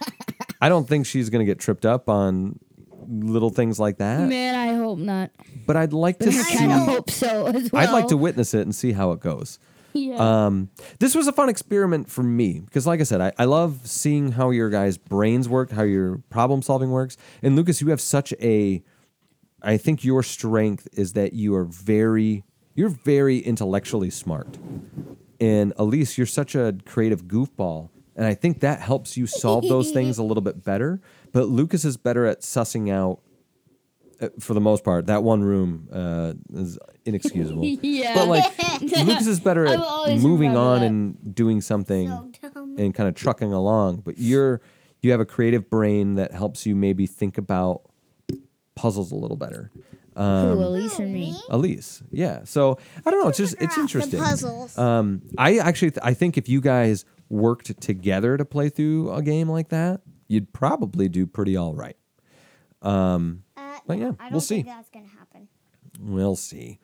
I 0.64 0.70
don't 0.70 0.88
think 0.88 1.06
she's 1.06 1.30
gonna 1.30 1.46
get 1.46 1.60
tripped 1.60 1.86
up 1.86 2.08
on 2.08 2.60
little 3.08 3.50
things 3.50 3.80
like 3.80 3.98
that. 3.98 4.30
Man, 4.30 4.56
I 4.56 4.76
hope 4.76 4.98
not. 4.98 5.32
But 5.66 5.76
I'd 5.76 5.92
like 5.94 6.20
to 6.20 6.28
I 6.30 6.32
see. 6.32 6.58
kind 6.58 6.72
of 6.72 6.88
hope 6.88 7.10
so 7.10 7.48
as 7.48 7.72
well. 7.72 7.82
I'd 7.84 7.92
like 7.92 8.08
to 8.08 8.18
witness 8.18 8.54
it 8.54 8.62
and 8.62 8.74
see 8.74 8.94
how 8.94 9.12
it 9.12 9.20
goes. 9.20 9.60
Yeah. 9.92 10.46
Um, 10.46 10.70
this 11.00 11.14
was 11.16 11.28
a 11.28 11.32
fun 11.34 11.50
experiment 11.50 12.10
for 12.10 12.24
me 12.24 12.62
because, 12.62 12.88
like 12.88 13.00
I 13.00 13.04
said, 13.04 13.22
I, 13.22 13.32
I 13.38 13.46
love 13.46 13.82
seeing 13.84 14.32
how 14.32 14.50
your 14.52 14.70
guys' 14.70 14.98
brains 14.98 15.48
work, 15.48 15.70
how 15.72 15.84
your 15.84 16.20
problem 16.30 16.62
solving 16.62 16.92
works. 16.92 17.18
And 17.42 17.56
Lucas, 17.56 17.82
you 17.82 17.90
have 17.90 18.02
such 18.02 18.34
a, 18.42 18.82
I 19.62 19.78
think 19.78 20.04
your 20.04 20.24
strength 20.24 20.88
is 20.94 21.14
that 21.14 21.34
you 21.34 21.54
are 21.56 21.66
very, 21.66 22.44
you're 22.74 22.90
very 22.90 23.38
intellectually 23.40 24.10
smart. 24.10 24.58
And 25.40 25.74
Elise, 25.78 26.18
you're 26.18 26.26
such 26.26 26.56
a 26.56 26.76
creative 26.86 27.26
goofball. 27.26 27.90
And 28.16 28.26
I 28.26 28.34
think 28.36 28.60
that 28.60 28.80
helps 28.80 29.18
you 29.18 29.26
solve 29.28 29.68
those 29.68 29.92
things 29.98 30.18
a 30.18 30.24
little 30.24 30.42
bit 30.44 30.64
better. 30.64 31.02
But 31.32 31.48
Lucas 31.48 31.84
is 31.86 31.98
better 31.98 32.26
at 32.26 32.42
sussing 32.42 32.92
out, 32.92 33.20
uh, 34.22 34.30
for 34.40 34.54
the 34.54 34.62
most 34.62 34.84
part, 34.84 35.08
that 35.08 35.24
one 35.24 35.42
room 35.44 35.88
uh, 35.92 36.34
is 36.54 36.78
inexcusable. 37.06 37.64
Yeah. 37.82 38.14
But 38.16 38.28
like 38.28 38.82
Lucas 38.82 39.28
is 39.28 39.40
better 39.40 39.66
at 39.66 39.80
moving 40.20 40.56
on 40.56 40.82
that. 40.82 40.86
and 40.88 41.36
doing 41.36 41.60
something 41.62 42.08
So 42.10 42.76
and 42.78 42.94
kind 42.94 43.10
of 43.10 43.16
trucking 43.16 43.52
along. 43.52 44.02
But 44.06 44.18
you're 44.20 44.62
you 45.02 45.12
have 45.12 45.20
a 45.20 45.26
creative 45.26 45.70
brain 45.70 46.16
that 46.16 46.32
helps 46.34 46.66
you 46.66 46.76
maybe 46.76 47.06
think 47.08 47.38
about 47.38 47.82
puzzles 48.76 49.12
a 49.12 49.16
little 49.16 49.38
better. 49.38 49.72
Who, 50.16 50.22
Elise 50.22 51.00
or 51.00 51.08
me? 51.08 51.36
Elise, 51.50 52.04
yeah. 52.12 52.42
So 52.44 52.78
I 53.06 53.10
don't 53.12 53.22
know. 53.24 53.30
It's 53.30 53.38
just 53.40 53.56
it's 53.60 53.74
The 53.76 53.82
interesting. 53.82 54.20
puzzles. 54.20 54.78
Um, 54.78 55.24
I 55.38 55.58
actually 55.58 55.92
th- 55.92 56.04
I 56.04 56.14
think 56.14 56.38
if 56.38 56.48
you 56.48 56.62
guys 56.62 57.04
worked 57.34 57.82
together 57.82 58.38
to 58.38 58.46
play 58.46 58.70
through 58.70 59.12
a 59.12 59.22
game 59.22 59.50
like 59.50 59.70
that, 59.70 60.02
you'd 60.28 60.54
probably 60.54 61.10
do 61.10 61.26
pretty 61.26 61.58
all 61.58 61.74
right. 61.74 61.98
Uh, 63.58 63.80
but 63.88 63.98
yeah, 63.98 64.12
I 64.20 64.26
don't 64.26 64.32
we'll 64.34 64.42
think 64.42 64.66
see. 64.66 64.72
that's 64.72 64.90
gonna 64.90 65.08
happen. 65.08 65.48
We'll 66.00 66.36
see. 66.36 66.80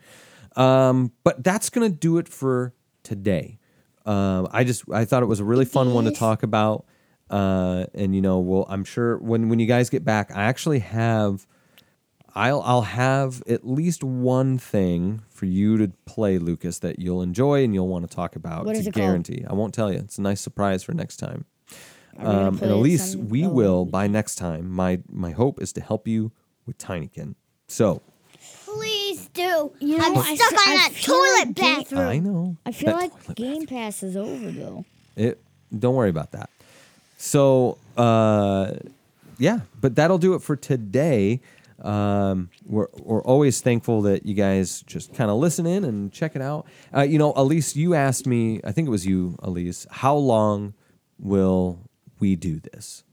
Um, 0.55 1.12
but 1.23 1.43
that's 1.43 1.69
gonna 1.69 1.89
do 1.89 2.17
it 2.17 2.27
for 2.27 2.73
today. 3.03 3.59
Um, 4.05 4.47
I 4.51 4.63
just 4.63 4.83
I 4.91 5.05
thought 5.05 5.23
it 5.23 5.27
was 5.27 5.39
a 5.39 5.45
really 5.45 5.65
fun 5.65 5.93
one 5.93 6.05
to 6.05 6.12
talk 6.12 6.43
about. 6.43 6.85
Uh, 7.29 7.85
and 7.93 8.15
you 8.15 8.21
know, 8.21 8.39
well, 8.39 8.65
I'm 8.69 8.83
sure 8.83 9.17
when 9.17 9.49
when 9.49 9.59
you 9.59 9.67
guys 9.67 9.89
get 9.89 10.03
back, 10.03 10.31
I 10.35 10.43
actually 10.43 10.79
have. 10.79 11.45
I'll 12.39 12.62
I'll 12.62 12.82
have 12.84 13.43
at 13.47 13.67
least 13.67 14.04
one 14.04 14.58
thing 14.58 15.21
for 15.30 15.45
you 15.45 15.78
to 15.78 15.91
play, 16.06 16.38
Lucas, 16.39 16.80
that 16.80 16.99
you'll 16.99 17.21
enjoy 17.21 17.63
and 17.63 17.73
you'll 17.73 17.88
want 17.88 18.10
to 18.10 18.15
talk 18.15 18.36
about. 18.36 18.65
What 18.65 18.73
to 18.73 18.80
is 18.80 18.88
it 18.88 18.93
called? 18.93 19.06
guarantee. 19.06 19.43
I 19.49 19.54
won't 19.54 19.73
tell 19.73 19.91
you. 19.91 19.99
It's 19.99 20.17
a 20.17 20.21
nice 20.21 20.39
surprise 20.41 20.82
for 20.84 20.93
next 20.93 21.17
time. 21.17 21.45
Are 22.17 22.25
we 22.25 22.32
Um, 22.32 22.47
and 22.62 22.63
it 22.63 22.71
Elise, 22.71 23.12
some- 23.12 23.30
we 23.30 23.45
oh, 23.45 23.49
will 23.49 23.86
by 23.86 24.08
next 24.08 24.36
time. 24.36 24.69
My 24.71 24.99
my 25.12 25.32
hope 25.32 25.62
is 25.62 25.73
to 25.73 25.82
help 25.82 26.08
you 26.08 26.32
with 26.65 26.78
Tinykin. 26.78 27.36
So 27.67 28.02
Please 28.65 29.28
do. 29.34 29.71
You 29.80 29.97
know, 29.97 30.06
I'm 30.06 30.36
stuck 30.36 30.54
f- 30.54 30.60
on 30.67 30.73
I 30.73 30.78
that 30.78 30.91
feel 30.93 31.15
toilet 31.15 31.47
like 31.47 31.56
bathroom. 31.56 32.02
I 32.08 32.19
know. 32.19 32.56
I 32.65 32.71
feel 32.71 32.91
like 32.93 33.12
toilet 33.23 33.36
Game 33.36 33.65
Pass 33.65 34.04
is 34.04 34.15
over 34.15 34.52
though. 34.52 34.86
It, 35.17 35.41
don't 35.78 35.95
worry 35.95 36.10
about 36.10 36.32
that. 36.32 36.49
So, 37.17 37.78
uh, 37.97 38.73
yeah, 39.38 39.62
but 39.82 39.95
that'll 39.95 40.17
do 40.19 40.36
it 40.36 40.41
for 40.41 40.56
today. 40.56 41.41
Um, 41.81 42.49
we're, 42.65 42.87
we're 42.97 43.23
always 43.23 43.61
thankful 43.61 44.01
that 44.03 44.25
you 44.25 44.33
guys 44.33 44.81
just 44.81 45.13
kind 45.13 45.29
of 45.31 45.37
listen 45.37 45.65
in 45.65 45.83
and 45.85 46.11
check 46.11 46.35
it 46.35 46.41
out. 46.41 46.65
Uh, 46.95 47.01
you 47.01 47.17
know, 47.17 47.33
Elise, 47.35 47.75
you 47.75 47.93
asked 47.93 48.27
me, 48.27 48.59
I 48.63 48.71
think 48.71 48.87
it 48.87 48.91
was 48.91 49.05
you, 49.05 49.37
Elise, 49.41 49.87
how 49.89 50.15
long 50.15 50.73
will 51.17 51.89
we 52.19 52.35
do 52.35 52.59
this? 52.59 53.03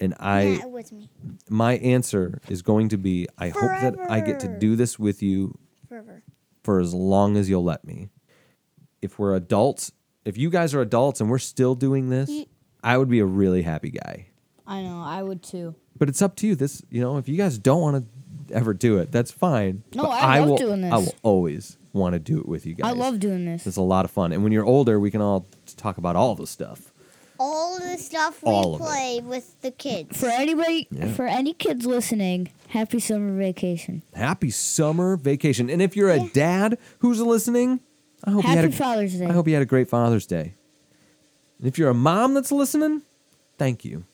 And 0.00 0.14
I, 0.20 0.42
yeah, 0.42 0.62
it 0.62 0.70
was 0.70 0.92
me. 0.92 1.08
my 1.50 1.76
answer 1.78 2.40
is 2.48 2.62
going 2.62 2.90
to 2.90 2.96
be, 2.96 3.26
I 3.36 3.48
hope 3.48 3.62
that 3.62 3.96
I 4.08 4.20
get 4.20 4.40
to 4.40 4.48
do 4.58 4.76
this 4.76 4.98
with 4.98 5.22
you 5.22 5.58
Forever. 5.88 6.22
for 6.62 6.78
as 6.78 6.94
long 6.94 7.36
as 7.36 7.50
you'll 7.50 7.64
let 7.64 7.84
me. 7.84 8.08
If 9.02 9.18
we're 9.18 9.34
adults, 9.34 9.92
if 10.24 10.38
you 10.38 10.50
guys 10.50 10.72
are 10.74 10.80
adults 10.80 11.20
and 11.20 11.28
we're 11.28 11.38
still 11.38 11.74
doing 11.74 12.10
this, 12.10 12.30
Ye- 12.30 12.48
I 12.82 12.96
would 12.96 13.08
be 13.08 13.18
a 13.18 13.26
really 13.26 13.62
happy 13.62 13.90
guy. 13.90 14.26
I 14.66 14.82
know, 14.82 15.00
I 15.00 15.22
would 15.22 15.42
too. 15.42 15.74
But 15.98 16.08
it's 16.08 16.22
up 16.22 16.36
to 16.36 16.46
you. 16.46 16.54
This, 16.54 16.82
you 16.90 17.00
know, 17.00 17.18
if 17.18 17.28
you 17.28 17.36
guys 17.36 17.58
don't 17.58 17.80
want 17.80 18.04
to 18.48 18.54
ever 18.54 18.72
do 18.74 18.98
it, 18.98 19.10
that's 19.12 19.30
fine. 19.30 19.82
No, 19.94 20.04
But 20.04 20.10
I 20.10 20.38
love 20.40 20.48
will, 20.50 20.56
doing 20.56 20.80
this. 20.82 20.92
I 20.92 20.96
will 20.98 21.14
always 21.22 21.76
want 21.92 22.12
to 22.14 22.18
do 22.18 22.38
it 22.38 22.46
with 22.48 22.66
you 22.66 22.74
guys. 22.74 22.86
I 22.90 22.92
love 22.94 23.18
doing 23.20 23.44
this. 23.44 23.66
It's 23.66 23.76
a 23.76 23.82
lot 23.82 24.04
of 24.04 24.10
fun, 24.10 24.32
and 24.32 24.42
when 24.42 24.52
you're 24.52 24.64
older, 24.64 24.98
we 25.00 25.10
can 25.10 25.20
all 25.20 25.46
talk 25.76 25.98
about 25.98 26.16
all 26.16 26.34
the 26.34 26.46
stuff. 26.46 26.92
All 27.40 27.78
the 27.78 27.96
stuff 27.98 28.42
we 28.42 28.50
All 28.50 28.74
of 28.74 28.80
it. 28.80 28.84
play 28.84 29.20
with 29.24 29.60
the 29.60 29.70
kids. 29.70 30.16
For 30.18 30.26
anybody, 30.26 30.88
Yeah. 30.90 31.12
for 31.12 31.24
any 31.26 31.52
kids 31.54 31.86
listening, 31.86 32.48
happy 32.68 32.98
summer 32.98 33.36
vacation. 33.36 34.02
Happy 34.12 34.50
summer 34.50 35.16
vacation, 35.16 35.70
and 35.70 35.80
if 35.80 35.94
you're 35.96 36.10
a 36.10 36.28
dad 36.30 36.78
who's 36.98 37.20
listening, 37.20 37.78
I 38.24 38.32
hope 38.32 38.42
you 38.42 38.48
had 38.50 38.58
Happy 38.58 38.72
a, 38.74 38.76
Father's 38.76 39.14
Day. 39.18 39.26
I 39.26 39.32
hope 39.32 39.46
you 39.46 39.54
had 39.54 39.62
a 39.62 39.66
great 39.66 39.88
Father's 39.88 40.26
Day. 40.26 40.54
And 41.58 41.68
if 41.68 41.78
you're 41.78 41.90
a 41.90 41.94
mom 41.94 42.34
that's 42.34 42.50
listening, 42.50 43.02
thank 43.56 43.84
you. 43.84 44.04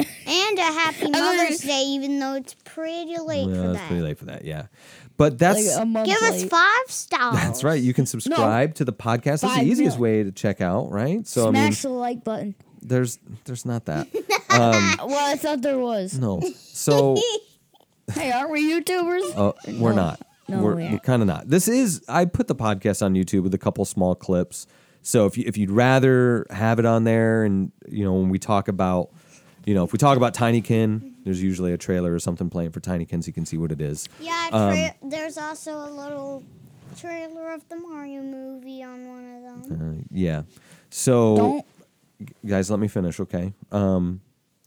And 0.00 0.58
a 0.58 0.62
happy 0.62 1.10
Mother's 1.10 1.58
Day, 1.60 1.82
even 1.88 2.18
though 2.18 2.34
it's 2.34 2.54
pretty 2.64 3.16
late 3.18 3.46
Well, 3.48 3.62
for 3.62 3.70
it's 3.70 3.78
that. 3.78 3.86
pretty 3.88 4.02
late 4.02 4.18
for 4.18 4.26
that, 4.26 4.44
yeah. 4.44 4.66
But 5.16 5.38
that's 5.38 5.66
like 5.74 5.82
a 5.82 5.86
month 5.86 6.06
Give 6.06 6.16
us 6.22 6.42
late. 6.42 6.50
five 6.50 6.84
stars. 6.88 7.34
that's 7.36 7.64
right. 7.64 7.82
You 7.82 7.92
can 7.94 8.06
subscribe 8.06 8.74
to 8.76 8.84
the 8.84 8.92
podcast. 8.92 9.40
That's 9.40 9.42
the 9.42 9.48
Five 9.48 9.66
easiest 9.66 9.96
mil. 9.96 10.02
way 10.04 10.22
to 10.22 10.30
check 10.30 10.60
out, 10.60 10.90
right? 10.92 11.26
So 11.26 11.42
I 11.48 11.50
mean, 11.50 11.54
Smash 11.72 11.82
the 11.82 11.88
like 11.88 12.22
button. 12.24 12.54
there's 12.82 13.18
there's 13.44 13.64
not 13.64 13.86
that. 13.86 14.06
Well, 14.50 15.30
I 15.32 15.36
thought 15.36 15.62
there 15.62 15.78
was. 15.78 16.18
No. 16.18 16.40
So 16.56 17.16
Hey, 18.12 18.32
aren't 18.32 18.50
we 18.50 18.72
YouTubers? 18.72 19.32
uh, 19.36 19.52
we're 19.78 19.90
No. 19.90 19.96
not. 19.96 20.22
No, 20.48 20.62
we're, 20.62 20.74
we 20.76 20.82
we're 20.84 20.88
aren't. 20.90 21.02
kind 21.02 21.22
of 21.22 21.28
not. 21.28 21.48
This 21.48 21.68
is 21.68 22.02
I 22.08 22.24
put 22.24 22.48
the 22.48 22.54
podcast 22.54 23.04
on 23.04 23.14
YouTube 23.14 23.42
with 23.42 23.52
a 23.54 23.58
couple 23.58 23.84
small 23.84 24.14
clips. 24.14 24.66
So 25.02 25.26
if 25.26 25.36
you, 25.38 25.44
if 25.46 25.56
you'd 25.58 25.70
rather 25.70 26.46
have 26.50 26.78
it 26.78 26.86
on 26.86 27.04
there, 27.04 27.44
and 27.44 27.70
you 27.88 28.04
know 28.04 28.14
when 28.14 28.30
we 28.30 28.38
talk 28.38 28.66
about, 28.68 29.10
you 29.68 29.74
know, 29.74 29.84
if 29.84 29.92
we 29.92 29.98
talk 29.98 30.16
about 30.16 30.32
Tinykin, 30.32 31.12
there's 31.24 31.42
usually 31.42 31.74
a 31.74 31.76
trailer 31.76 32.14
or 32.14 32.18
something 32.18 32.48
playing 32.48 32.70
for 32.70 32.80
Tinykin, 32.80 33.22
so 33.22 33.26
you 33.26 33.34
can 33.34 33.44
see 33.44 33.58
what 33.58 33.70
it 33.70 33.82
is. 33.82 34.08
Yeah, 34.18 34.48
Um, 34.50 35.10
there's 35.10 35.36
also 35.36 35.72
a 35.76 35.90
little 35.90 36.42
trailer 36.98 37.52
of 37.52 37.68
the 37.68 37.76
Mario 37.76 38.22
movie 38.22 38.82
on 38.82 39.06
one 39.06 39.26
of 39.36 39.68
them. 39.68 40.00
Uh, 40.00 40.02
yeah. 40.10 40.44
So 40.88 41.36
Don't. 41.36 41.66
guys, 42.46 42.70
let 42.70 42.80
me 42.80 42.88
finish, 42.88 43.20
okay? 43.20 43.52
Um, 43.70 44.22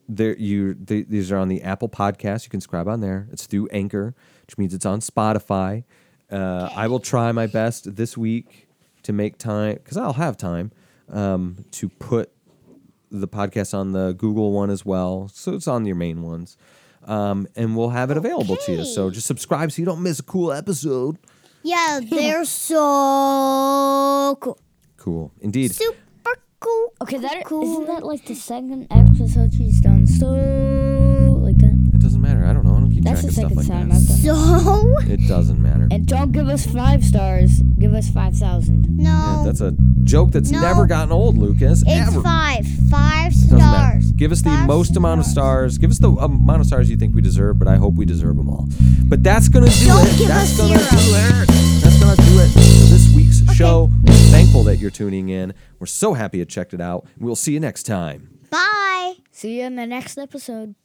there 0.07 0.37
you 0.37 0.75
th- 0.75 1.07
these 1.09 1.31
are 1.31 1.37
on 1.37 1.47
the 1.47 1.63
Apple 1.63 1.89
Podcast. 1.89 2.43
You 2.43 2.51
can 2.51 2.61
subscribe 2.61 2.87
on 2.87 2.99
there. 3.01 3.27
It's 3.31 3.47
through 3.47 3.69
Anchor, 3.69 4.13
which 4.45 4.59
means 4.59 4.71
it's 4.71 4.85
on 4.85 4.99
Spotify. 4.99 5.83
Uh, 6.31 6.69
I 6.75 6.87
will 6.87 6.99
try 6.99 7.31
my 7.31 7.47
best 7.47 7.95
this 7.95 8.15
week 8.15 8.67
to 9.01 9.13
make 9.13 9.39
time 9.39 9.77
because 9.77 9.97
I'll 9.97 10.13
have 10.13 10.37
time 10.37 10.71
um, 11.09 11.65
to 11.71 11.89
put 11.89 12.31
the 13.11 13.27
podcast 13.27 13.73
on 13.77 13.91
the 13.91 14.13
Google 14.13 14.51
one 14.51 14.69
as 14.69 14.85
well. 14.85 15.29
So 15.33 15.53
it's 15.53 15.67
on 15.67 15.85
your 15.85 15.95
main 15.95 16.23
ones. 16.23 16.57
Um, 17.03 17.47
and 17.55 17.75
we'll 17.75 17.89
have 17.89 18.11
it 18.11 18.17
available 18.17 18.55
to 18.57 18.71
you. 18.71 18.85
So 18.85 19.09
just 19.09 19.27
subscribe 19.27 19.71
so 19.71 19.81
you 19.81 19.85
don't 19.85 20.01
miss 20.03 20.19
a 20.19 20.23
cool 20.23 20.51
episode. 20.53 21.17
Yeah, 21.63 21.99
they're 22.03 22.45
so 22.45 24.37
cool. 24.39 24.57
Cool. 24.97 25.31
Indeed. 25.41 25.73
Super 25.73 26.35
cool. 26.59 26.93
Okay, 27.01 27.17
that 27.17 27.45
cool. 27.45 27.63
isn't 27.63 27.87
that 27.87 28.03
like 28.05 28.25
the 28.25 28.35
second 28.35 28.87
episode 28.91 29.53
she's 29.53 29.81
done. 29.81 30.05
So 30.07 30.27
like 30.27 31.57
that. 31.57 31.91
It 31.93 31.99
doesn't 31.99 32.21
matter. 32.21 32.45
I 32.45 32.53
don't 32.53 32.65
know. 32.65 32.70
I 33.05 33.13
don't 33.13 33.21
keep 33.21 33.21
That's 33.21 33.21
track 33.21 33.21
the 33.21 33.27
of 33.27 33.33
stuff 33.33 33.49
second 33.51 33.57
like 33.57 33.67
time 33.67 33.89
that. 33.89 33.95
I've 33.95 34.23
done. 34.23 35.05
So 35.05 35.11
It 35.13 35.27
doesn't 35.27 35.61
matter. 35.61 35.87
And 35.91 36.05
don't 36.05 36.31
give 36.31 36.47
us 36.47 36.65
five 36.65 37.03
stars. 37.03 37.61
Give 37.61 37.93
us 37.93 38.09
five 38.09 38.35
thousand. 38.37 38.95
no, 38.97 39.09
Yeah, 39.09 39.43
that's 39.45 39.61
a 39.61 39.73
joke 40.03 40.31
that's 40.31 40.51
No. 40.51 40.61
never 40.61 40.85
gotten 40.85 41.11
old, 41.11 41.37
Lucas. 41.37 41.83
it's 41.85 42.09
ever. 42.09 42.21
five. 42.21 42.65
Five 42.89 43.31
Doesn't 43.33 43.57
matter. 43.57 44.01
stars. 44.01 44.11
Give 44.13 44.31
us 44.31 44.41
the 44.41 44.49
Five 44.49 44.67
most 44.67 44.95
amount 44.97 45.19
of 45.21 45.25
stars. 45.25 45.73
stars. 45.73 45.77
Give 45.79 45.89
us 45.91 45.97
the 45.99 46.11
amount 46.11 46.61
of 46.61 46.67
stars 46.67 46.89
you 46.89 46.97
think 46.97 47.15
we 47.15 47.21
deserve, 47.21 47.57
but 47.59 47.67
I 47.67 47.77
hope 47.77 47.95
we 47.95 48.05
deserve 48.05 48.37
them 48.37 48.49
all. 48.49 48.67
But 49.07 49.23
that's 49.23 49.47
gonna 49.49 49.69
do 49.69 49.85
Don't 49.87 50.05
it. 50.07 50.17
give 50.17 50.27
that's 50.27 50.51
us 50.51 50.57
gonna 50.57 50.77
zero. 50.77 50.89
do 50.91 51.41
it. 51.41 51.47
That's 51.81 51.99
gonna 51.99 52.15
do 52.17 52.39
it 52.39 52.49
for 52.49 52.59
this 52.59 53.13
week's 53.15 53.41
show. 53.55 53.91
We're 54.03 54.13
thankful 54.31 54.63
that 54.65 54.77
you're 54.77 54.91
tuning 54.91 55.29
in. 55.29 55.53
We're 55.79 55.87
so 55.87 56.13
happy 56.13 56.37
you 56.37 56.45
checked 56.45 56.73
it 56.73 56.81
out. 56.81 57.07
We'll 57.17 57.35
see 57.35 57.53
you 57.53 57.59
next 57.59 57.83
time. 57.83 58.29
Bye. 58.51 59.15
See 59.31 59.59
you 59.59 59.65
in 59.65 59.75
the 59.75 59.87
next 59.87 60.17
episode. 60.17 60.75